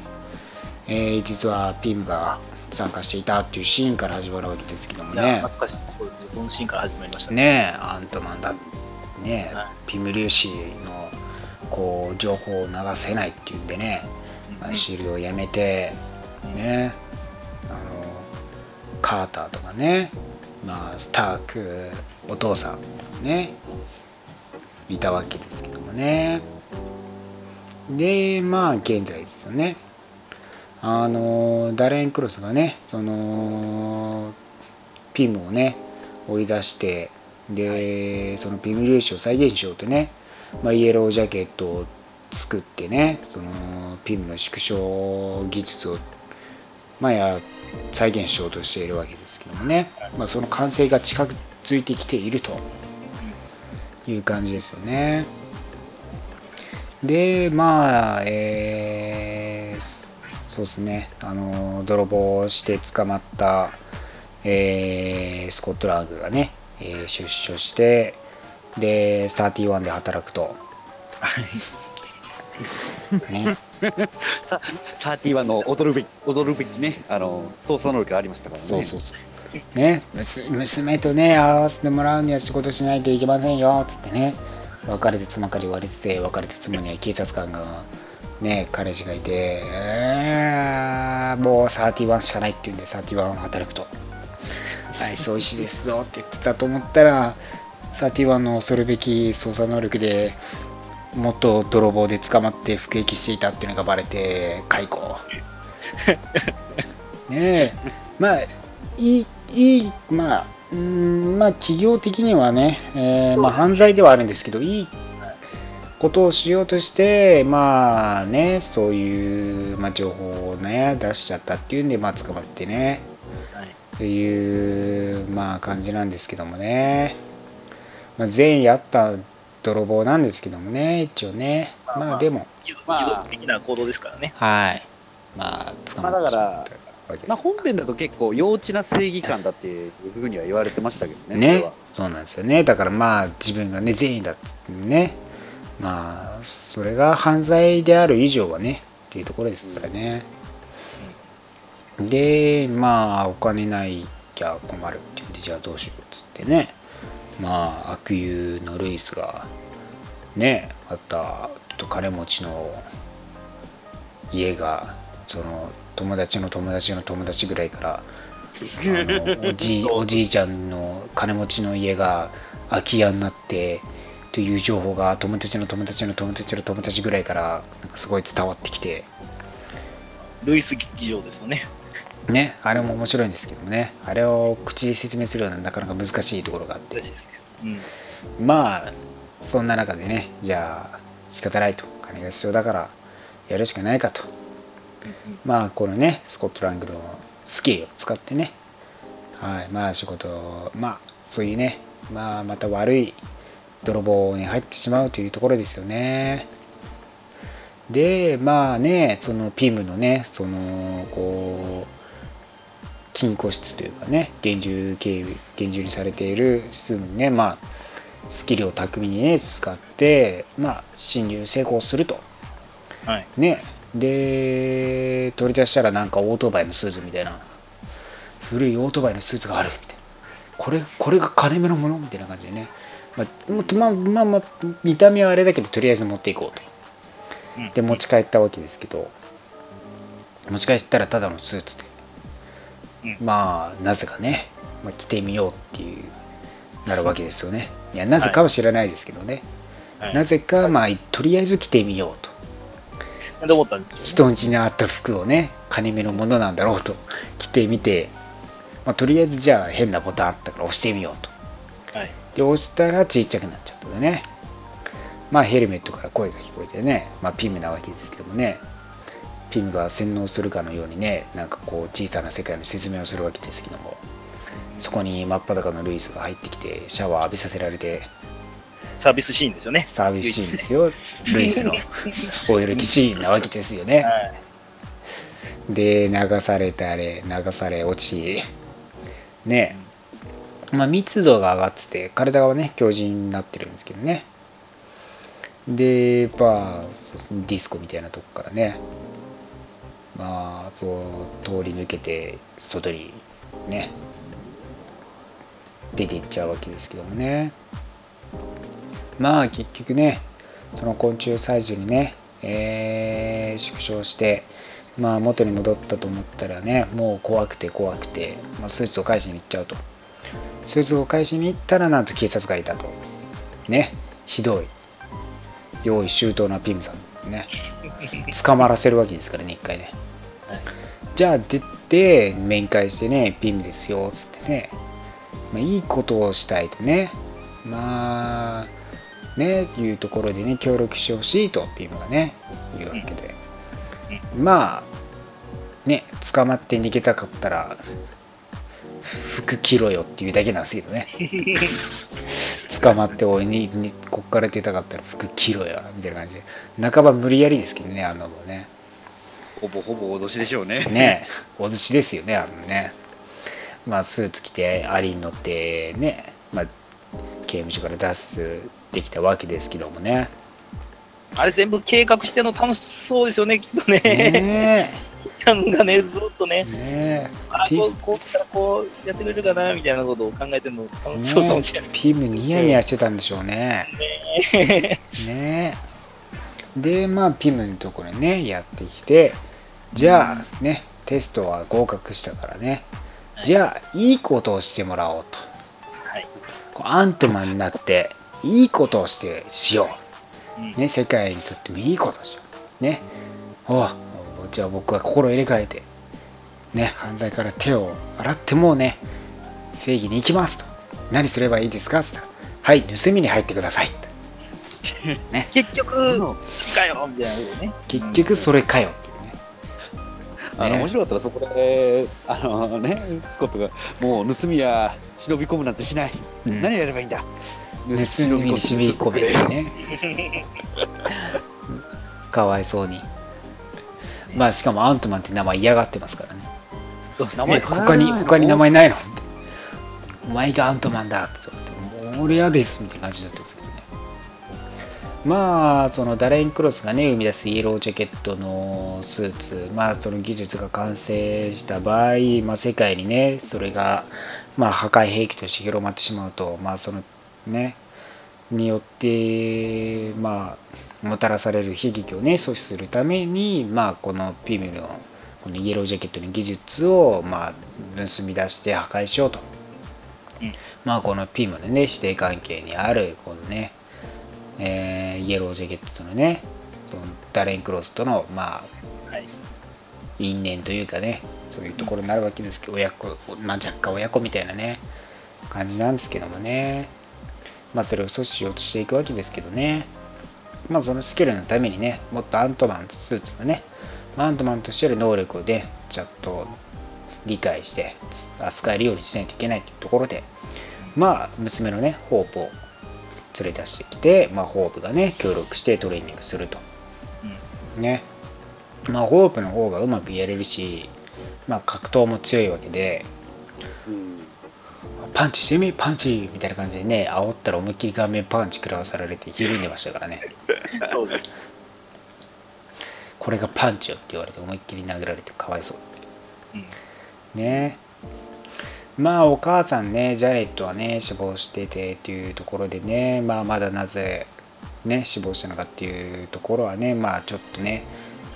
[0.87, 2.39] えー実はピムが
[2.71, 5.41] 参加していたっていうシーンから始まるわけですけどもね。
[5.43, 5.79] 懐かしい。
[6.35, 7.43] このシーンから始まりましたね。
[7.43, 8.53] ねアントマンだ
[9.23, 9.65] ね、はい。
[9.87, 10.47] ピム粒子
[10.85, 11.09] の
[11.73, 14.03] こう情報を流せないっていうんでね、
[14.61, 15.91] まあシールドをやめて
[16.55, 16.93] ね
[17.65, 17.79] あの
[19.01, 20.11] カーターとかね、
[20.67, 21.89] まあ、スターク
[22.29, 22.77] お父さ
[23.21, 23.53] んね
[24.87, 26.41] いたわけですけどもね。
[27.89, 29.75] でまあ現在ですよね。
[30.81, 34.33] あのダレン・クロスがねその
[35.13, 35.75] ピムをね
[36.27, 37.09] 追い出して
[37.49, 40.11] でそのピム粒子を再現しようとね、
[40.61, 41.85] まあ、イエロージャケットを
[42.31, 45.97] 作ってねそのピムの縮小技術を
[46.99, 47.39] まあや
[47.91, 51.27] 再現しようとしているわけですけどもね、まあ、その完成が近
[51.63, 52.51] づいてきていると
[54.07, 55.25] いう感じですよね。
[57.03, 63.71] で、まあ、えー、そうですね、あの、泥棒して捕まった、
[64.45, 68.13] えー、スコットランドがね、えー、出所して、
[68.77, 70.55] で、31で働くと。
[73.29, 73.57] ね、
[74.43, 74.59] さ
[74.97, 78.67] 31の踊るべき、踊るべきね、あの、操作能力がありましたからね。
[78.67, 79.77] そうそうそう。
[79.77, 80.01] ね、
[80.49, 84.33] 娘とね、合わせてもらうには仕事しないといけませんよ、つってね。
[84.87, 87.83] 別れて妻から言われてて、別れて妻には警察官が、
[88.41, 93.87] ね、彼氏がいて、えー、もう31しかないって言うんで、31を働くと。
[94.93, 97.35] はい、そう石ですぞって言ってたと思ったら、
[97.93, 100.33] 31の恐るべき操作能力で、
[101.15, 105.17] もっと泥棒で捕まって服役していたっていうのがバレて、解雇。
[107.29, 107.71] ねえ、
[108.19, 108.39] まあ、
[108.97, 114.87] いい、いい、まあ、うんまあ、企業的にはね、えー、まあ、犯罪ではあるんですけど、いい
[115.99, 123.01] ことをしようとして、まあね、そういう、まあ、情報をね、出しちゃったっていうんで、まあ、捕まってね、
[123.53, 123.69] はい、っ
[123.99, 127.15] ていう、まあ、感じなんですけどもね、
[128.17, 129.13] まあ、善意あった
[129.63, 132.47] 泥棒なんですけどもね、一応ね、まあ、まあ、でも、
[133.29, 134.33] 的な行動ですからね。
[134.35, 134.83] はい。
[135.37, 136.93] まあ、捕まってしまった。
[137.27, 142.63] まあ、本編だと結構幼稚な正義感だっていうふうには言われてましたけどね、ねそうなんですよね。
[142.63, 145.13] だからまあ自分がね、善意だってね、
[145.81, 150.23] まあ、それが犯罪である以上はね、っていうところですからね。
[151.99, 156.73] で、まあ、お金ないきゃ困るっていうんで、じゃあどうしようっつってね、
[157.39, 159.45] まあ、悪友のルイスが、
[160.35, 162.71] ね、あったと金持ちの
[164.31, 164.95] 家が、
[165.27, 168.03] その友達の友達の友達ぐらいから
[169.49, 172.29] おじ おじいちゃんの金持ちの家が
[172.69, 173.81] 空き家になって
[174.31, 177.63] という情報が友達の友達の友達の友達ぐらいから
[177.95, 179.03] すごい伝わってきて。
[180.43, 181.65] ルイス劇場ですよね
[182.29, 183.93] ねあれも面白いんですけどね。
[184.05, 187.01] あれを口で説明するのはなかなか難しいところがあって、
[187.63, 188.93] うん、まあ
[189.41, 190.99] そんな中でねじゃあ
[191.31, 192.89] 仕方ないと金が必要だから
[193.49, 194.21] やるしかないかと。
[195.45, 196.93] まあ、このね、スコットランドの
[197.45, 198.51] スキーを使ってね、
[199.39, 201.77] はい、まあ仕事、まあ、そういうね、
[202.13, 203.13] まあ、また悪い
[203.83, 206.47] 泥棒に入ってしまうというところですよね。
[207.89, 212.02] で、まあね、そのピムのね、その、こう、
[213.13, 217.67] 金庫室というかね、厳重警備、厳重にされている室にね、まあ、
[218.29, 222.19] スキルを巧みにね、使って、まあ、侵入成功すると。
[223.05, 227.39] はい、ね、で、取り出したらなんかオートバイのスーツみたいな、
[228.49, 230.03] 古いオートバイのスーツがあるみたいな。
[230.57, 232.67] これ、これが金目のものみたいな感じでね。
[233.15, 234.41] まあ、まあ、まあ、まあ、
[234.83, 237.73] 見た目はあれだけど、とりあえず持っていこうと。
[237.75, 239.09] で、持ち帰ったわけですけど、
[240.49, 241.92] 持ち帰ったらただのスーツで。
[243.21, 244.47] まあ、なぜかね、
[244.83, 246.03] まあ、着てみようっていう、
[246.87, 247.69] なるわけですよね。
[247.93, 249.41] いや、なぜかは知らないですけどね。
[249.99, 252.29] はい、なぜか、まあ、とりあえず着てみようと。
[253.39, 256.95] なんで思ったんです人んちにあった服をね、金目のものなんだろうと
[257.39, 258.09] 着てみて、
[258.85, 261.29] まあ、とりあえずじゃあ変なボタンあったから押してみようと。
[261.97, 264.23] はい、で、押したらちっちゃくなっちゃったでね。
[265.31, 268.59] まあヘルメットから声が聞こえてね、まあピムなわけですけどもね、
[269.53, 273.97] ピムが洗脳するかのようにね、なんかこう小さな世界の説明をするわけですけども、
[274.79, 278.01] そこに真っ裸のルイスが入ってきて、シャワー浴びさせられて、
[278.97, 279.85] サービスシーンですよね。
[279.87, 280.91] サービスシーンですよ。
[281.31, 284.01] ルイスの OLT シーンなわけですよね。
[284.01, 284.33] は
[285.69, 288.41] い、で、流されたれ、流され落ち、
[289.45, 289.75] ね、
[290.71, 294.25] まあ、密度が上がってて、体はね、強靭になってるんですけどね。
[295.67, 296.85] で、まあ、
[297.29, 298.79] ディスコみたいなとこからね、
[300.17, 303.13] まあ、そう、通り抜けて、外に
[303.67, 303.89] ね、
[305.95, 307.51] 出ていっちゃうわけですけどもね。
[309.19, 310.19] まあ結局ね、
[310.77, 314.43] その昆虫サイズにね、えー、縮小して、
[314.97, 319.75] まあ元に戻ったと思ったらね、もう怖くて怖くて、まあ、スーツを返しに行っちゃうと。
[320.67, 322.85] スーツを返しに行ったらなんと警察がいたと。
[323.67, 323.93] ね、
[324.25, 324.67] ひどい。
[325.83, 327.47] 用意周到なピムさんですね。
[328.43, 329.91] 捕まらせるわけですからね、一回ね。
[331.15, 334.69] じゃあ出て、面会してね、ピムですよっ、つってね。
[335.51, 337.11] まあ、いいことをしたいとね。
[337.65, 338.65] まあ、
[339.37, 342.33] ね、いうところでね、協力してほしいと、ピムがね、
[342.77, 343.35] 言うわけで。
[344.37, 344.83] まあ、
[345.89, 346.03] ね、
[346.33, 347.77] 捕まって逃げたかったら、
[349.03, 351.07] 服着ろよっていうだけなんですけどね
[352.83, 356.43] 捕まっておいににこっから出たかったら服着ろよみたいな感じで。
[356.91, 358.67] 半ば無理やりですけどねあのもね。
[359.61, 360.83] ほぼほぼ脅しでしょうね。
[360.85, 361.25] ね
[361.57, 362.91] 脅しですよねあのね。
[363.87, 366.65] まあスーツ着てアリに乗ってね、まあ、
[367.47, 370.27] 刑務所から脱出できたわけですけどもね。
[371.35, 373.99] あれ全部計画してんの楽しそうですよね、きっとね。
[373.99, 376.71] ねちゃんがね、ずっとね、え。
[376.71, 381.89] ねあピこうこうしたらこうやってくれるかなみたいなことを考えてるの楽しそうかもしれない。
[381.93, 383.87] ピムニヤニヤしてたんでしょうね。
[384.53, 385.77] ねね
[386.75, 389.33] でまあピムのところにねやってきて。
[389.93, 392.83] じゃあねテストは合格したからね。
[393.45, 395.37] じゃあいいことをしてもらおうと。
[396.05, 396.27] はい。
[396.73, 398.09] こうアントマンになって
[398.43, 399.89] いいことをしてしよ
[400.57, 400.65] う。
[400.65, 400.73] ん。
[400.73, 402.41] う、ね、世界にとってもいいことをしよ
[402.81, 402.83] う。
[402.83, 403.01] ね。
[403.67, 403.79] お
[404.43, 405.81] うじゃあ僕は心を入れ替えて
[406.73, 408.97] ね犯罪から手を洗ってもうね
[409.75, 410.65] 正義に行きますと。
[411.11, 411.99] 何すればいいですか？
[411.99, 412.33] って言ったら
[412.63, 413.89] はい盗みに入ってください。
[415.31, 415.47] ね。
[415.51, 415.91] 結局、
[416.75, 417.73] かよみたいなね。
[417.87, 418.89] 結局それかよ。
[418.89, 419.33] っていうね
[420.57, 420.77] あのね。
[420.79, 423.69] 面白かったらそこで、あのね、スコットが、
[423.99, 426.11] もう盗みや忍び込むなんてしない。
[426.47, 426.61] うん。
[426.61, 427.19] 何やればいいんだ？
[427.19, 427.25] 盗
[427.89, 427.95] み
[428.51, 429.65] に染み込めてね。
[432.31, 433.01] かわいそうに
[434.35, 436.41] まあしかもアントマンって名前嫌がってますからね。
[437.37, 437.65] 名前ね。
[437.65, 438.95] 他に他に名前ないの？
[438.95, 439.05] って。
[440.27, 441.49] お前がアントマンだって
[442.01, 443.73] 言って俺嫌ですみたいな感じだったんですけどね。
[445.25, 454.03] まあそのダレン・クロスがね生み出すイエロージャケットのスーツまあその技術が完成した場合、まあ、世界にねそれが
[454.57, 457.03] まあ破壊兵器として広まってしまうとまあその
[457.47, 457.75] ね
[458.53, 460.57] によってま
[461.03, 464.99] あもたらされる悲劇をね阻止するためにまあこのピムの
[465.43, 467.53] このイエロージャケットの技術をまあ
[467.95, 469.39] 盗み出して破壊しようと、
[470.41, 470.53] うん。
[470.85, 473.73] まあこのピムのね指定関係にあるこのね、
[474.59, 476.41] えーイエロージャケットとのね
[476.89, 478.63] そのダレン・クロスとのま
[479.09, 479.25] あはい。
[480.19, 483.07] 因縁というかねそういうところになるわけですけど親子、
[483.41, 484.79] まあ、若干親子みたいなね
[485.49, 486.87] 感じなんですけどもね
[487.73, 489.85] まあそれを阻止しようとしていくわけですけどね。
[490.69, 493.63] まあそのスキルのためにねもっとアントマンスーツのね
[494.17, 496.47] アントマンとしての能力をねちゃんと
[497.25, 497.95] 理解して
[498.39, 500.23] 扱えるようにしないといけないというところで
[500.95, 502.43] まあ娘のねホープを
[503.39, 506.59] 連れ出してきて、まあ、ホープがね協力してトレーニングすると。
[507.77, 507.81] うん。
[507.81, 508.03] ね。
[508.89, 510.89] まあホープの方がうまくやれるし
[511.47, 513.05] まあ格闘も強いわけで
[513.87, 514.19] うん
[515.13, 520.21] パンチしてみパンチみたいな感じでね煽ったら思いっきり顔面パンチ食らわされてひるんでましたからね
[520.91, 521.53] そうです。
[523.19, 525.79] これがパンチよって言われて思いっきり殴られてかわいそうっ
[526.51, 526.65] ていう
[527.35, 527.41] うん。
[527.41, 527.77] ね
[528.97, 534.27] まあお母さんねジャネットはね死亡しててっていうところでねまあまだなぜ
[534.85, 537.85] ね死亡したのかっていうところはねまあちょっとね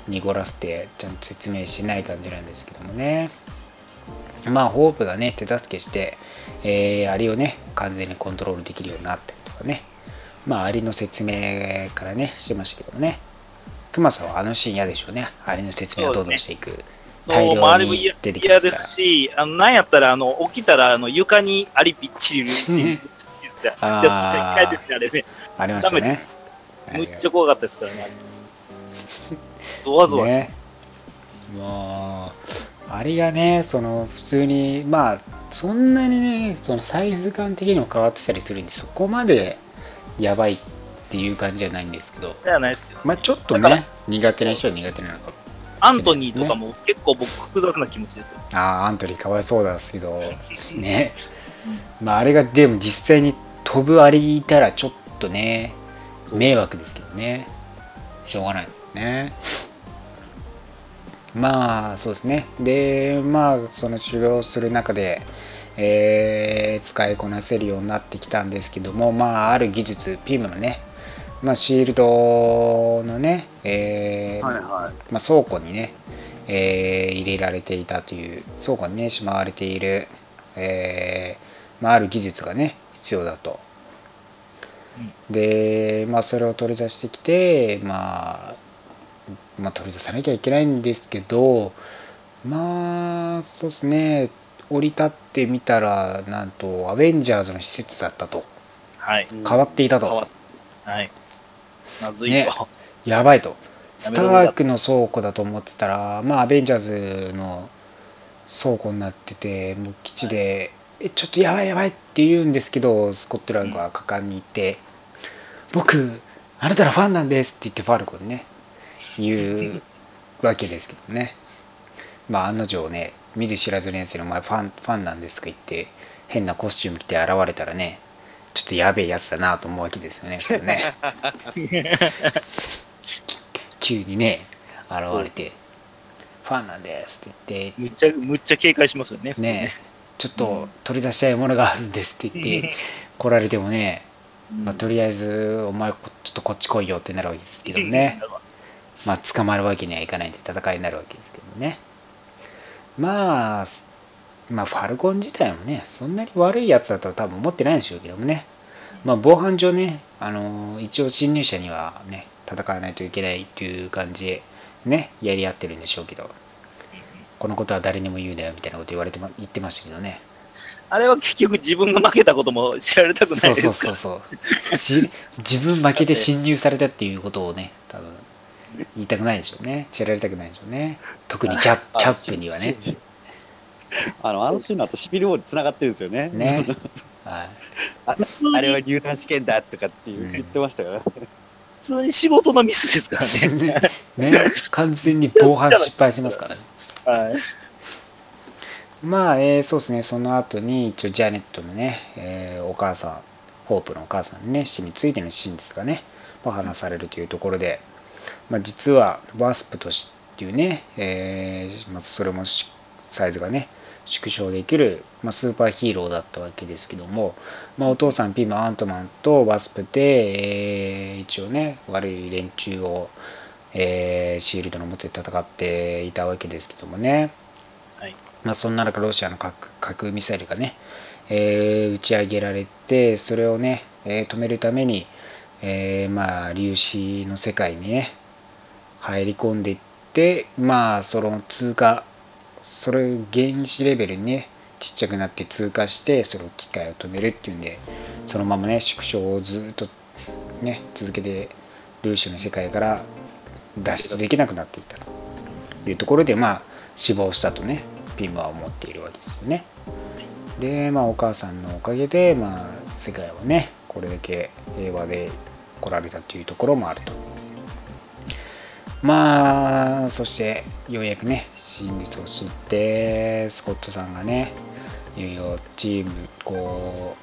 [0.08, 3.30] 濁らせてちゃんと説明しない感じなんですけどもね
[4.50, 6.18] まあホープがね手助けして、
[6.64, 9.82] えーアリをね完全にコントロールできるようになったりとかね。
[10.46, 13.20] まあアリの説明からねしてましたけどもね。
[13.92, 15.30] クマさんはあのシーン嫌でしょうね。
[15.46, 16.84] アリの説明をどんどんしていく、
[17.26, 23.00] 大そう、まあ、あ量にれも嫌でますし、あのなんやったら、あの起きたらあの床にアリびっちりいるし、うん。
[23.82, 25.26] ああれね。
[25.58, 26.26] ありましたね。
[26.94, 28.10] むっちゃ怖かったですからね。
[29.84, 30.50] ゾワゾワしね。
[31.56, 32.17] もう
[32.90, 35.20] あれがねその普通にまあ
[35.52, 39.58] そんなにねそのサイズ感的にも変わってたりするんでそこまで
[40.20, 40.58] やばいっ
[41.10, 45.34] ていう感じじゃないんですけどじゃないですけど、まあちょっとだからね苦手な人は苦手なのかも
[45.80, 48.40] アントニーとかも結構僕複雑な気持ちですよ。
[48.54, 50.20] ああアントニーかわいそうなんですけど
[50.76, 51.14] ね。
[52.02, 55.74] まああれがでも実際に飛ぶアリいたらちょっとね
[56.34, 57.48] 迷惑ですけどね。
[58.26, 59.34] しょうがないですよね
[61.40, 62.46] まあそうですね。
[62.60, 65.22] でまあその修行する中で、
[65.78, 70.80] えー使いこなせるようになってきたんですけどもまあある技術ピムのね
[71.44, 75.94] まあ、シールドのね、えーはいはまあ、倉庫にね、
[76.48, 80.08] えー入れられていたという倉庫にねしまわれている、
[80.56, 83.60] えーまあ、ある技術がね必要だと。
[85.30, 88.56] で、まあ、それを取り出してきて、まあ、
[89.60, 91.72] まあ取り出さなきゃいけないんですけど
[92.48, 94.30] まあそうですね
[94.70, 98.44] 降り立ってみたらなんとアベンジャーズの施設だったと
[99.08, 99.24] はい。
[99.24, 99.28] い。
[99.48, 100.28] 変わっていたと、
[100.84, 101.10] はい。
[102.02, 102.68] まずいねと。
[103.06, 103.56] やばいと。
[103.98, 107.70] スタークの倉庫だと思ってたら、まあ、アベンジャーズの、
[108.64, 110.72] 倉庫になっててもう基地で
[111.02, 114.78] えちょっとやばいやばいって言うんですけどスコットランドは果敢に行って、
[115.74, 116.22] 僕
[116.60, 118.46] あなたのファンなんですって言ってファルコンにね
[119.18, 119.82] 言
[120.42, 121.36] うわけですけどね。
[122.30, 125.88] まあ案の定ね見ず知らずのやつにお前ファンファンなんですとか言って
[126.28, 128.00] 変なコスチューム着て現れたらね
[128.54, 130.82] ちょっとやべえやつだなと思うわけですよね普通ね。
[133.80, 134.46] 急にね
[134.90, 135.52] 現れて
[136.48, 137.82] ファンなんですって言って。
[137.82, 139.74] むっちゃ、むっちゃ警戒しますよね、ね。
[140.18, 142.74] ちょっと取り出したいものがあるんですって言って
[143.20, 144.02] 来られてもね、
[144.52, 144.66] うん。
[144.66, 148.22] まあ、とりあえずお前こちょっとこっち来いよってなるわけですけどね
[149.08, 151.80] まあ捕まるわけにはいかないんで戦いになるわけですけどね。
[153.00, 153.68] まあ
[154.52, 158.46] まあファルコン自体もねそんなに悪いやつだとは多分思ってないんでしょうけどもね。
[159.06, 164.44] まあ防犯上ねあの一応侵入者にはね戦わないといけないっていう感じで
[164.86, 166.30] ねやり合ってるんでしょうけど。
[167.40, 170.20] このことは誰にも言うなよみたいなこと言われてま言ってましたけどね。
[170.90, 173.94] あれは結局自分が負けたことも知られたくなそいうですか？
[173.94, 174.78] そうそうそう。
[174.78, 178.08] し自分負けて侵入されたっていうことをね多分
[178.96, 179.88] 言いたくないでしょうね。
[179.92, 180.98] 知られたくないでしょうね。
[181.28, 182.76] 特にキャッ キャップにはね。
[184.22, 186.30] あの、あのシーンの後、シビルウォーに繋がってるんですよね。
[186.34, 186.66] ね。
[187.24, 187.50] はい。
[188.06, 188.18] あ
[188.56, 190.32] あれは入団試験だとかっていううん。
[190.34, 191.02] 言ってましたからね。
[191.02, 193.92] 普通に仕事のミスですからね。
[194.18, 194.52] ね。
[194.72, 196.62] 完全に防犯失敗しますからね。
[197.06, 197.42] はい。
[199.04, 203.18] まあ、えーそうですね、その後に、一応、ジャネットのね、えーお母さん、
[203.68, 206.04] ホープのお母さんのね、死についての真実がね、
[206.44, 207.80] まあ話されるというところで、
[208.50, 212.66] まあ、実は、ワスプとしっていうね、えーまずそれもし
[213.10, 213.68] サイズがね、
[214.06, 217.36] 縮小できる、まあ、スーパーヒーローだったわけですけども、
[217.78, 223.10] まあ、お父さん、ピム、アントマンとワスプで、えー一応ね、悪い連中を、
[223.74, 227.32] えーシールドの表で戦っていたわけですけどもね、
[228.00, 228.18] はい。
[228.44, 230.76] まあ、そんな中、ロシアの核核ミサイルがね、
[231.30, 235.08] えー打ち上げられて、それをね、えー止めるために、
[235.62, 238.17] えーまあ、粒子の世界にね、
[239.08, 239.78] 入り込んでいっ
[240.12, 242.04] て、まあ、その通過、
[242.66, 244.50] それ原子レベルにね、
[244.80, 247.80] ちっちゃくなって通過して、それを機械を止めるっていうんで、
[248.28, 249.88] そのままね、縮小をずっと
[250.62, 251.48] ね、続けて、
[252.02, 253.02] 粒子の世界から
[253.82, 255.10] 脱出できなくなっていったと
[255.90, 256.62] いうところで、まあ、
[256.98, 257.84] 死亡したとね、
[258.18, 259.64] ピムは思っているわけですよね。
[260.60, 262.66] で、まあ、お母さんのおかげで、まあ、
[262.98, 265.32] 世界はね、これだけ平和で
[265.80, 267.14] 来られたというところもあると。
[269.02, 274.52] まあ、そして、ようやくね、真実を知って、スコットさんがね、
[275.16, 276.12] いよいよチーム、
[276.44, 277.16] こ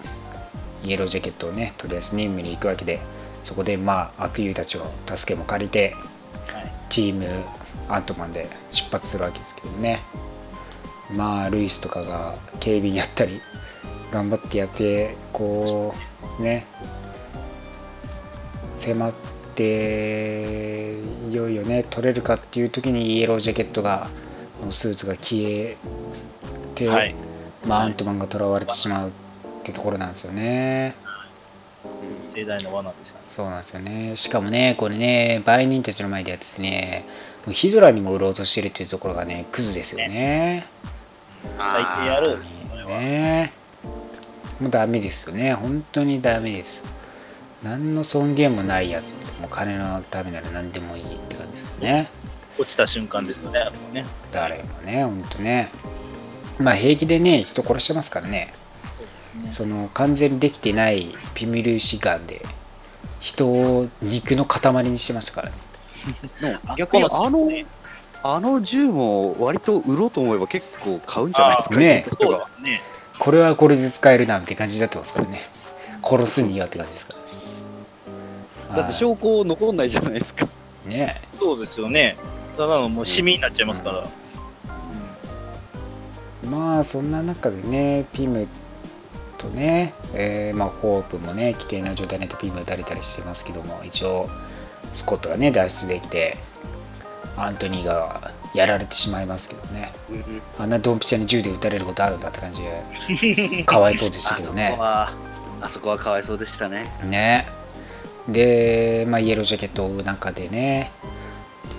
[0.83, 3.01] う、イエロージャケットをね、とりあえず任務に行くわけで、
[3.43, 5.95] そこで、まあ、悪友たちを助けも借りて、
[6.47, 6.73] はい。
[6.91, 7.27] チーム
[7.89, 10.01] アントマンで出発するわけですけどね
[11.15, 13.41] まあルイスとかが警備やったり
[14.11, 15.95] 頑張ってやってこ
[16.39, 16.67] うね
[18.79, 24.09] 迫っていよいよね取れるかっていう時にイエロージャケットが
[24.71, 25.77] スーツが消え
[26.75, 27.15] て、はい。
[27.67, 29.13] まあ、アントマンが囚われてしまうっ
[29.63, 30.95] てところなんですよね。
[32.35, 33.25] 盛大な罠でしたね。
[33.27, 34.17] そうなんですよね。
[34.17, 37.05] しかもね、これね、売人たちの前でやっててね、
[37.47, 40.67] もうヒドラにも売ろうとしてるっていうところがね、クズですよね。
[41.59, 42.39] 最低やる。
[42.87, 43.53] ね
[44.61, 45.55] もうダメですよね。
[45.55, 46.83] 本当にダメです。
[47.65, 49.41] 何の尊厳もないやつ。
[49.41, 52.11] もう金のためなら何でもいいって感じですよね。
[52.59, 54.07] 落ちた瞬間ですよね、ね。
[54.31, 55.71] 誰もね、本当ね。
[56.59, 58.53] まあ平気でね、人殺してますからね。
[59.53, 62.45] その完全にできてないピミルシガンで
[63.21, 65.51] 人を肉の塊にしてましたか
[66.43, 66.59] らね。
[66.77, 67.67] 逆にあの、ね
[68.27, 72.83] あの銃も割と売ろうと思えば結構買うんじゃないですか、ね人がそうですね。
[73.19, 75.41] これはこれで使えるなって感じになってますからね。
[76.03, 77.14] 殺すにはって感じですから。
[78.77, 80.47] だって証拠残んないじゃないですか。
[80.87, 82.17] ねそうですよね。
[82.57, 84.07] ただのもう市民になっちゃいますから。
[86.49, 88.47] まあそんな中でね、ピム
[89.39, 94.29] とね、えーまあ、ホープもね、危険な状態でピム打たれたりしてますけども、一応
[94.95, 96.37] スコットがね、脱出できて、
[97.37, 99.93] アントニーがやられてしまいますけどね。
[100.59, 104.77] あんなドンピシャに銃で撃たれることあるんだって感じで、 かわいそうでしたあそこけどね。
[104.79, 105.13] は、
[105.61, 106.91] あそこはかわいそうでしたね。
[107.05, 107.49] ね。
[108.29, 110.91] で、まあ、イエロージャケットを追う中でね、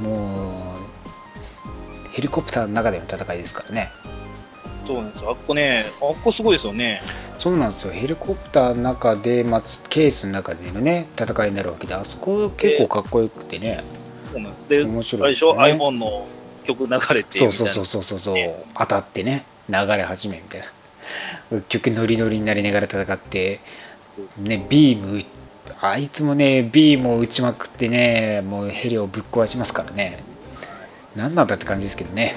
[0.01, 0.75] も
[2.07, 3.91] う、ヘリコプターの中での戦いですからね。
[4.85, 5.31] そうなんですよ。
[5.31, 7.01] あっこね、あっこすごいですよね。
[7.39, 7.91] そうなんですよ。
[7.91, 13.83] ヘリコプターの中で、まあ、ケースの中でのね、戦いになるわけで、あそこ結構かっこよくてね。
[14.31, 14.69] そうなんです。
[14.69, 16.27] で、面白いでしょ、ですよね iPhone の
[16.65, 20.67] 曲流れてそうそうそうそうそうそう、当たってね、流れ始めみたいな。
[21.69, 23.59] 曲ノリノリになりながら戦って、
[24.37, 25.23] ね、ビーム、
[25.91, 30.23] あいつもね、ビームを打ちまくってね、もうヘリをぶっ壊しますからね。
[31.15, 32.35] 何なんだって感じですけどね。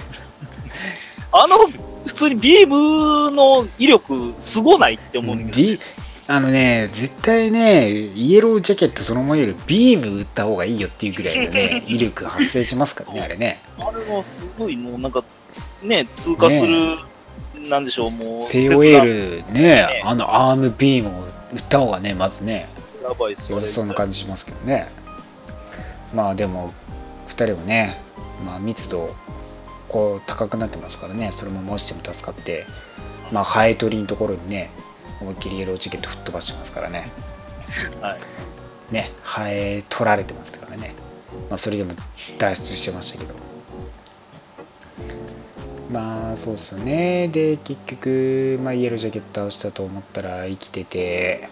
[1.32, 1.58] あの、
[2.06, 5.80] 普通にビームの威力、すごないって思うんだけど、ビ
[6.30, 13.60] あのね、絶対ね、イエロージャケットそのものよりビーム打った方がいいよっていうぐらいのね、 威力発生しますからね、あれね。
[13.78, 15.24] あれはすごい、もうなんか、
[15.82, 16.98] ね、通過する、
[17.70, 21.12] なんでしょう、もう、COL ねね、あのアームビームを
[21.54, 22.68] 打った方がね、まずね、
[23.08, 24.88] やばいっすよ良さそうな感じしますけどね。
[26.14, 26.72] まあでも、
[27.28, 27.96] 2人はね、
[28.44, 29.14] まあ、密度、
[29.88, 32.66] こう高くなってますからね、それももしても助かって、
[33.32, 34.70] まあ、ハエ取りのところにね、
[35.20, 37.10] 思いっきりイエローチケット吹っ飛ばしてますからね、
[38.00, 38.92] はい。
[38.92, 40.94] ね、ハエ取られてますからね、
[41.48, 41.94] まあ、それでも
[42.38, 43.34] 脱出してましたけど。
[45.90, 47.28] まあそうですよね。
[47.28, 51.48] で、結局、まあ、イエロージャケット倒したと思ったら生きてて、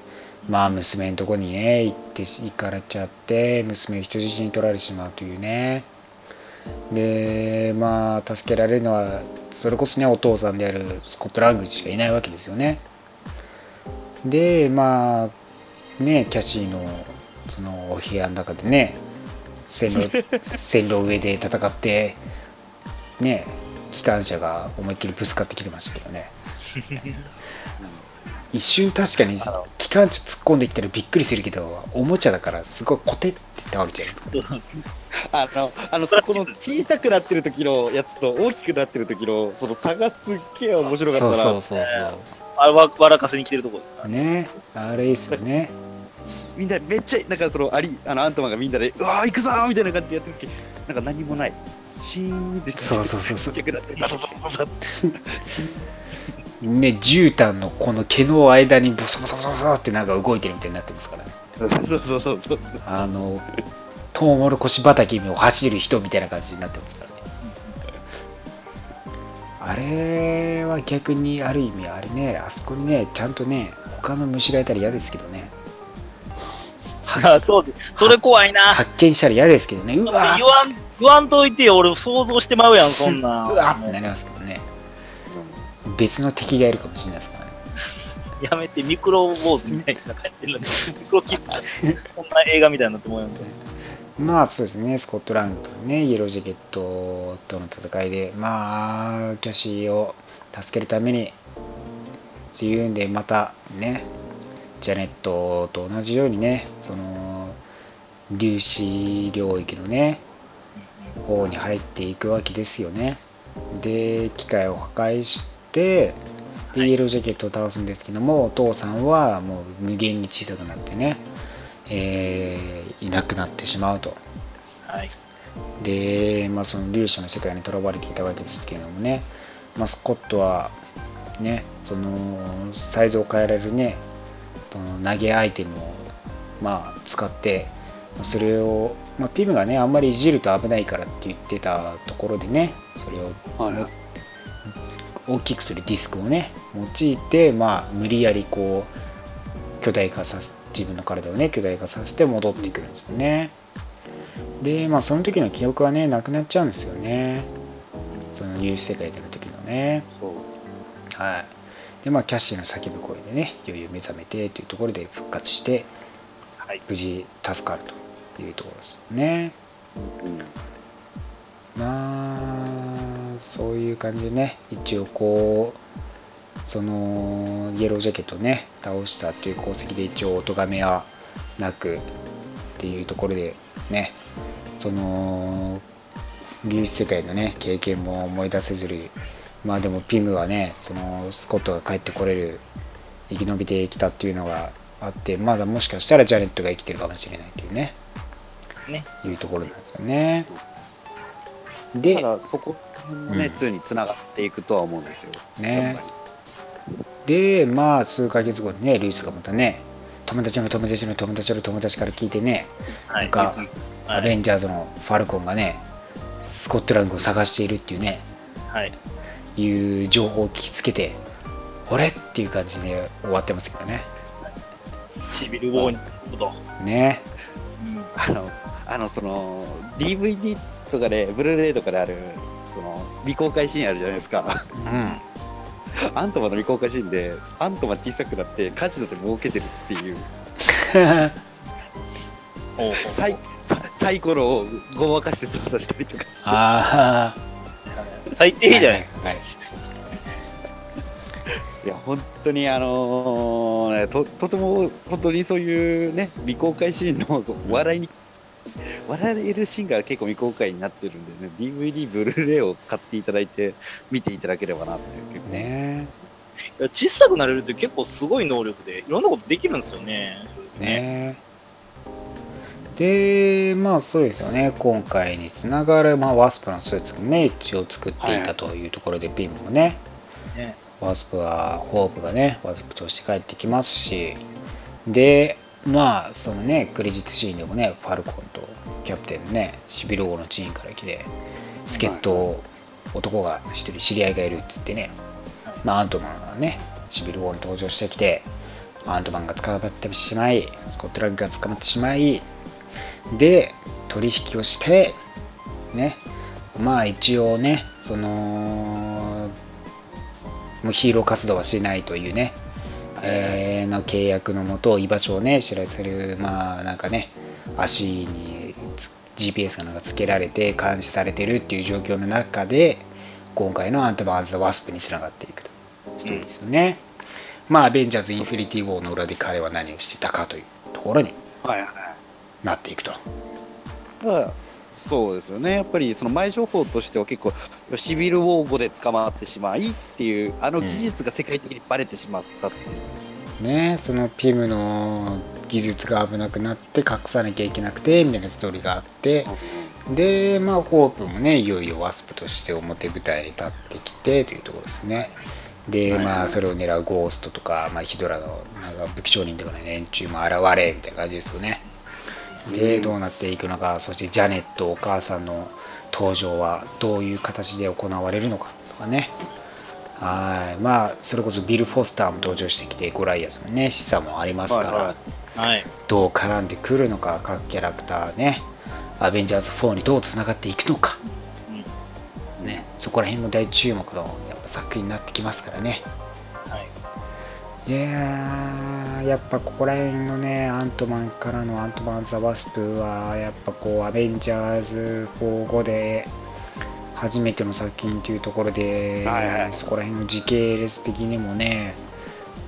[0.48, 5.82] まあ娘のとこにね、行って、行かれちゃって、娘を人質に取られてしまうというね。
[6.92, 9.22] で、まあ助けられるのは、
[9.54, 12.78] それこそね、お父さんであるスコットラングしかいないわけですよね。
[14.24, 16.84] で、まあ、ね、キャシーの、
[17.48, 18.94] その、お部屋の中でね、
[19.68, 20.24] 線路、
[20.58, 22.14] 線路上で戦って、
[23.20, 23.44] ね、
[23.92, 26.30] 機関車が思いっきりぶつかってきてましたけどね。
[28.56, 33.40] 一瞬確かにあの機関車突っ込んできたらびっくりするけど、おもちゃだからすごいコテって
[33.70, 34.08] 倒れちゃう。
[35.32, 41.36] あの、あの、そこの小さくなってる時のやつと大きくなってる時の、その差がすっげえ面白かったな。
[41.36, 41.78] そうそうそう
[42.58, 44.08] あれわ笑かせに来てるところですか？
[44.08, 45.70] ね、あれいいっすよね。
[46.56, 50.48] みんなめっちゃ、なんかその、アリ、あの、アントマンがみんなで、うわー行くぞーみたいな感じでやってる時
[50.88, 51.52] なんか何もない。
[51.86, 55.14] シーンってしてそうそうそうそうちっちゃくなって、バサバサバサってシーン
[56.62, 61.30] ね、絨毯のこの毛の間にボソボソボソボソってなんか動いてるみたいになってますからね。
[61.58, 62.80] そうそうそうそうそう。
[62.86, 63.40] あの、
[64.12, 67.16] トウモロコシ畑を走る人みたいな感じになってますからね。
[69.60, 75.50] あれは逆にある意味、あれね、あそこにね、ちゃんとね、他の虫がいたら嫌ですけどね。
[77.22, 77.92] あそうです。
[77.96, 78.60] それ怖いな。
[78.74, 79.94] 発見したら嫌ですけどね。
[79.94, 81.76] う言わわん、言わんといてよ。
[81.76, 83.52] 俺想像してまうやん、そんなん。
[83.52, 84.35] うわってなりますけどね。
[85.96, 87.52] 別の敵がいるかもしれないですからね。
[88.42, 90.68] やめて、ミクロ坊主みたいな感じになって、
[90.98, 93.40] ミクロキッズ、こんな映画みたいになってもうやんで。
[94.18, 100.14] まあそうですね、スコットランドとね、イエロージャケットとの戦いで、まあ、キャシーを
[100.58, 101.32] 助けるために、
[102.54, 104.04] っていうんで、またね、
[104.80, 107.48] ジャネットと同じようにね、その、
[108.38, 110.18] 粒子領域のね、
[111.26, 113.18] 方に入っていくわけですよね。
[113.82, 116.14] で、機械を破壊して、で、
[116.74, 121.18] イエロージャケットを倒すんですけども、お父さんはもう無限に小さくなってね、
[121.90, 124.16] えーいなくなってしまうと。
[124.86, 125.10] はい。
[125.82, 129.22] で、まあ、その粒子の世界にとらわれていたわけですけれどもね、
[129.76, 130.70] まあ、スコットは、
[131.40, 133.96] ね、そのサイズを変えられるね、
[134.72, 135.94] その投げアイテムを、
[136.62, 137.66] まあ、使って、
[138.16, 142.72] まあそれを、まあ、ピムがね、あんまりいじると危ないからって言ってたところでね、
[143.04, 143.76] それを
[145.28, 148.84] 大きくするディスクをね、用いて、まあ、無理やりこ
[149.80, 153.50] う、巨大化させ、自分の体をね、巨大化させて戻ってくるんですよね。
[154.62, 157.42] で、まあ、その時の記憶はね、なくなっちゃうんですよね。
[158.32, 160.04] その有志世界での時のね。
[160.20, 160.32] そう。
[161.14, 161.46] はい。
[162.04, 165.84] で、まあ、キャッシーの叫ぶ声でね、いよいよ目覚めてというところで復活して、
[166.56, 166.82] はい。
[166.88, 167.80] 無事助かる
[168.36, 169.52] というところですね。
[170.24, 170.38] うん。
[171.80, 172.55] まあ、
[173.56, 181.04] そういう感じでね、一応こう、その、イエロージャケットをね、倒したっていう功績で一応、お咎めは
[181.58, 182.00] なくっ
[182.78, 183.54] ていうところで
[183.90, 184.12] ね、
[184.78, 185.80] その、
[186.64, 189.08] 粒子世界のね、経験も思い出せずに、
[189.64, 192.60] まあでもピムはね、その、スコットが帰ってこれる、
[193.30, 194.70] 生き延びてきたっていうのが
[195.00, 197.94] あって、まだもしかしたらジャネットが生きてるかもしれないというね、
[198.88, 199.04] ね。
[199.24, 200.46] いうところなんですよね。
[202.00, 202.76] で、だからそこ
[203.08, 205.32] もね、うん2に繋がっていくとは思うんですよ。
[205.58, 205.98] ね
[207.26, 209.80] で、まあ、数ヶ月後にね、ルイスがまたね、
[210.26, 212.66] 友達の友達の友達の友達から聞いてね、
[213.08, 213.22] はい。
[213.24, 213.68] なんかはい
[214.08, 215.74] アベンジャーズのファルコンがね、
[216.44, 218.20] スコットランドを探しているっていうね、
[218.68, 218.92] はい。
[219.56, 221.12] いう情報を聞きつけて、
[221.90, 224.02] 俺っていう感じで終わってますけどね。
[225.32, 225.98] シビルウォーに
[226.30, 226.84] こと。
[226.84, 227.20] ね。
[227.84, 228.04] うん。
[228.16, 228.50] あの、
[228.86, 229.66] あの、その、
[229.98, 230.56] DVD
[230.90, 232.16] とかで、ブルーレイとかである、
[232.66, 234.44] その未公開シーンあるじゃないですか。
[234.86, 235.20] うん。
[236.14, 240.16] アントマンの未公開シーンで、アントマン小さくなってカジノで儲けてるっていう、
[242.94, 247.34] サイササイコロをごまかして操作したりとかして、あ
[248.34, 249.08] 最あ低じゃない。
[249.24, 249.36] はい。
[251.86, 251.88] い。
[251.88, 258.08] や、本当にあのね、ととても本当にそういうね、未公開シーンの笑いに、
[259.08, 263.74] 笑えるシーンが結構未公開になってるんでね、DVD、ブルーレイを買っていただいて、
[264.10, 265.52] 見ていただければなって結構。
[265.52, 266.06] ね。
[266.94, 270.38] 小さくなれるって結構すごい能力で、いろんなことできるんですよね。
[270.78, 271.36] ね。
[272.96, 279.96] で、まあそうですよね、今回につながる、まあ、ワスプのスーツもね、一応作っていたというところで、ピンもね、
[280.56, 280.76] ね。
[281.00, 284.34] ワスプは、ホープがね、ワスプとして帰ってきますし、
[285.06, 288.66] で、まあ、そのね、クレジットシーンでもね、ファルコンと
[289.04, 291.24] キャプテンのね、シビル王のチームから来て、
[291.86, 292.60] 助っ人、
[293.14, 295.10] 男が一人知り合いがいるって言ってね、
[295.84, 296.78] まあ、アントマンがね、
[297.10, 298.42] シビル王に登場してきて、
[299.06, 302.42] アントマンが捕まってしまい、スコットランドが捕まってしまい、
[303.38, 303.72] で、
[304.08, 305.14] 取引をして、
[305.94, 306.16] ね、
[306.80, 308.28] まあ一応ね、その、
[310.82, 312.52] もうヒーロー活動はしないというね、
[313.26, 317.28] えーの契約のもと、居場所をね、知らせる、まあなんかね、
[317.76, 322.98] 足につ GPS がなんかつけられて監視されてるっていう状況の中で、
[323.54, 325.70] 今回のアントマン&ワスプにつながっていくと
[326.18, 326.98] ストーリーですよね。
[327.68, 331.32] まあ、アベンジャーズ・インフィニティ・ウォーの裏で彼は何をしてたかというところに
[331.64, 331.88] はいはい。
[332.64, 333.12] なっていくと。
[334.22, 337.52] まあそうですよね、やっぱりその前情報としては結構、
[337.96, 342.82] シビルウォー後で捕まってしまいっていう、あの技術が世界的にバレてしまったってい
[343.62, 345.38] う、ね、そのピムの
[345.68, 349.46] 技術が危なくなって隠さなきゃいけなくてみたいなストーリーがあって
[350.14, 355.30] でまあホープもねいよいよワスプとして表舞台に立ってきてというところですね。
[355.88, 356.24] ではい。
[356.24, 361.80] まあそれを狙うゴーストとか、まあ、ヒドラのなんか武器商人とかの連中も現れみたいな感じですよね
[362.72, 365.70] でどうなっていくのかそしてジャネットお母さんの
[366.12, 369.28] 登場はどういう形で行われるのかとかね。
[370.18, 370.82] はい。
[370.82, 375.04] まあそれこそビル・フォスターも登場してきてゴライアスのね示唆もありますから、はい。
[375.04, 375.16] はい
[375.56, 375.84] はい。
[376.06, 378.60] どう絡んでくるのか各キャラクターね。
[379.18, 381.16] アベンジャーズ4にどうつながっていくのか、
[382.60, 382.66] うん。
[382.66, 386.02] ね、そこら辺も大注目のやっぱ作品になってきますからね。
[386.68, 386.86] はい。
[387.90, 388.85] いやー
[389.26, 396.26] やっぱここら辺のねアントマンからのアントマン・ザ・ワスプはやっぱこうアベンジャーズ4後で
[397.14, 401.94] 初めての作品というところで、はいはいそこら辺の時系列的にもね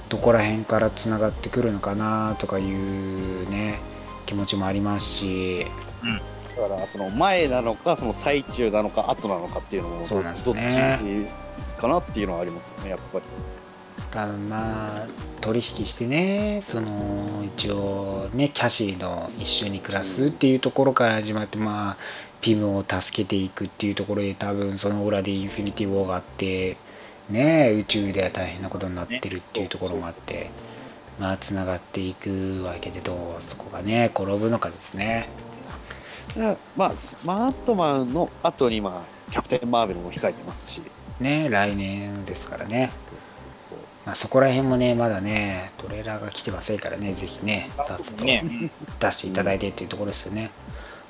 [0.09, 3.79] どこら辺からつながってくるのかなとかいうね
[4.27, 5.67] 気持ちもありますし
[6.03, 6.39] うん。
[6.59, 10.69] だからその前なのか、その最中なのか、後なのかっていうのも、そうなんですどっね
[11.77, 13.25] ちかなっていうのはありますよね、やっぱり。
[14.11, 15.07] ただまあ
[15.41, 21.97] 取引してねその一応ねキャシーの一緒に暮らすっていうところから始まってまあ
[22.41, 26.77] ピムを助けていくっていうところで多分その裏でインフィニティ・ウォーがあって
[27.29, 30.51] ね宇宙では大変なことになってるっていうところもあって
[31.19, 35.29] まあつながっていくわけでどうそこがね転ぶのかですね。
[36.35, 40.83] でまあ、スマアントマンの後に、まあ、キャプテン・マーベルも控えてますし、
[41.21, 42.91] ね来年ですからね。
[42.97, 47.69] そうそうそうまあ、そこら辺もね、まだね、トレーラーが来てませんからね、ぜひね、
[47.99, 48.43] 出すね
[48.99, 50.51] 出していただいてっていうところですよね。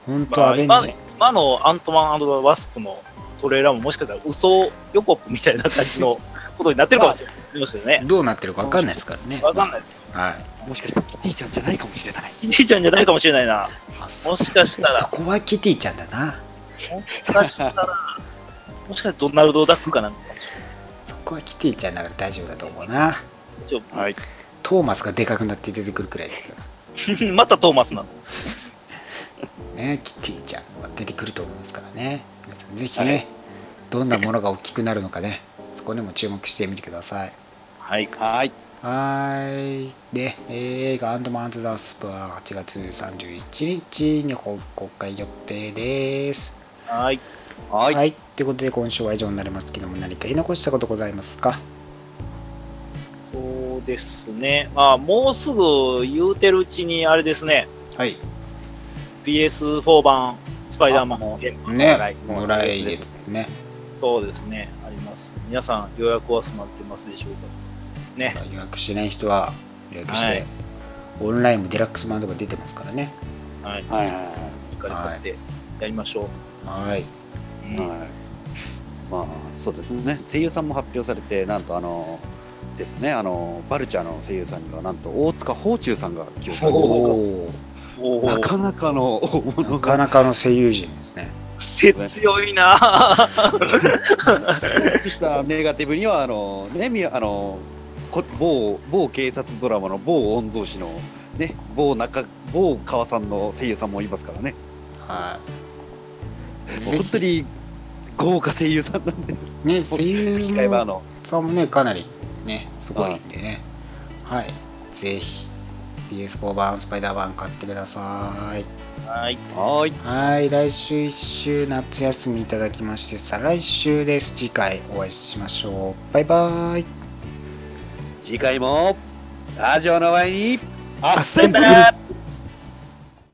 [0.05, 0.83] 本当、まあ、アベンジ今
[1.17, 3.01] 今のアントマンワスプの
[3.41, 6.19] トレーラーももしかしたら嘘予告みたいな感じの
[6.57, 8.03] ことになってるかもしれないですよね。
[8.07, 9.41] どうなってるか分かんないですからね。
[9.41, 9.97] わかんないですよ。
[10.15, 10.69] はい。
[10.69, 12.33] もしかしたらキティちゃんじゃないかもしれない。
[12.41, 13.69] キティちゃんじゃないかもしれないな。
[14.01, 16.35] あもしかしたらそこはキティちゃんだな。
[16.91, 17.89] もしかしたら、
[18.89, 20.68] もしかしたらドナルド・ダックかなんかもしそ
[21.25, 23.17] こはキティちゃんだから大丈夫だと思うな。
[23.93, 24.17] はい。
[24.63, 26.63] トーマスがでかくなって出てくるくらいですか
[26.95, 28.09] ちょまたトーマスなの。
[29.77, 30.01] ら ね。
[30.03, 32.23] キティちゃんは出てくると思いますからね。
[32.75, 33.27] ぜひね、
[33.91, 35.41] どんなものが大きくなるのかね、
[35.77, 37.33] そこにも注目してみてください。
[37.79, 38.09] はい。
[38.19, 38.53] はい。
[38.83, 39.93] はーい。
[40.13, 44.59] で、映画アンドマンズ・ダースプは8月31日に公
[44.99, 46.57] 開予定です。
[46.87, 47.21] はい。
[47.71, 48.13] はい。
[48.37, 51.59] ということで、今週は以上になりますけども、何か言い残したことございますか？
[53.31, 54.71] そうですね。
[54.75, 57.69] まあ、もうすぐ言うてるうちに、あれですね。
[57.97, 58.17] はい。
[59.25, 60.39] PS4 版、
[60.71, 61.75] スパイダーマンのゲーム。
[61.77, 63.49] ね来、もらいですね。
[64.01, 64.73] そうですね。
[64.87, 65.35] あります。
[65.49, 67.39] 皆さん予約は済まれてますでしょうか？
[68.17, 68.35] ね。
[68.51, 69.53] 予約してない人は
[69.93, 70.45] 予約して、はい
[71.21, 73.13] オンラインもデラックス版とか出てますからね。
[73.65, 73.85] はい。
[73.89, 74.15] はいはい
[74.73, 75.37] しっかり買って
[75.81, 76.29] やりましょ
[76.65, 76.69] う。
[76.69, 77.03] はい。
[77.69, 77.99] うんはい。
[79.11, 79.57] はい。
[79.57, 82.21] そうですね、声優さんも発表されて、なんとあの、
[82.77, 87.03] ですね、あの、バルチャーの声優さんには、なんと大塚芳忠さんが起用されてます
[88.01, 89.71] おなかなかの大物が。
[89.71, 91.29] なかなかの声優陣ですね。
[91.59, 95.09] 癖 強いなぁ。
[95.09, 97.59] したネガティブには、あの、ね、みあの、
[98.11, 100.89] こ某、某警察ドラマの某御曹司の、
[101.37, 104.55] ね、某中、某川さんの声優さんもいますからね。
[105.01, 105.49] はい。
[106.85, 107.47] 本当に
[108.19, 109.35] 豪華声優さんなんで。
[109.65, 112.05] ね、 声優機会はあの、さんもね、かなり
[112.45, 113.63] ね、すごいんでね。
[114.25, 114.53] はい。
[114.91, 115.47] ぜひ、
[116.11, 118.01] PS4 版、スパイダー版買ってくださ
[118.57, 118.65] い。
[119.09, 119.39] はい。
[119.55, 119.93] はーい。
[120.05, 124.35] はい、来週1週夏休みいただきまして、再来週です。
[124.37, 126.15] 次回お会いしましょう。
[126.15, 126.85] バイバイ。
[128.23, 128.97] 次回も、
[129.57, 130.61] ラジオの前に、
[131.01, 131.65] アッセンブル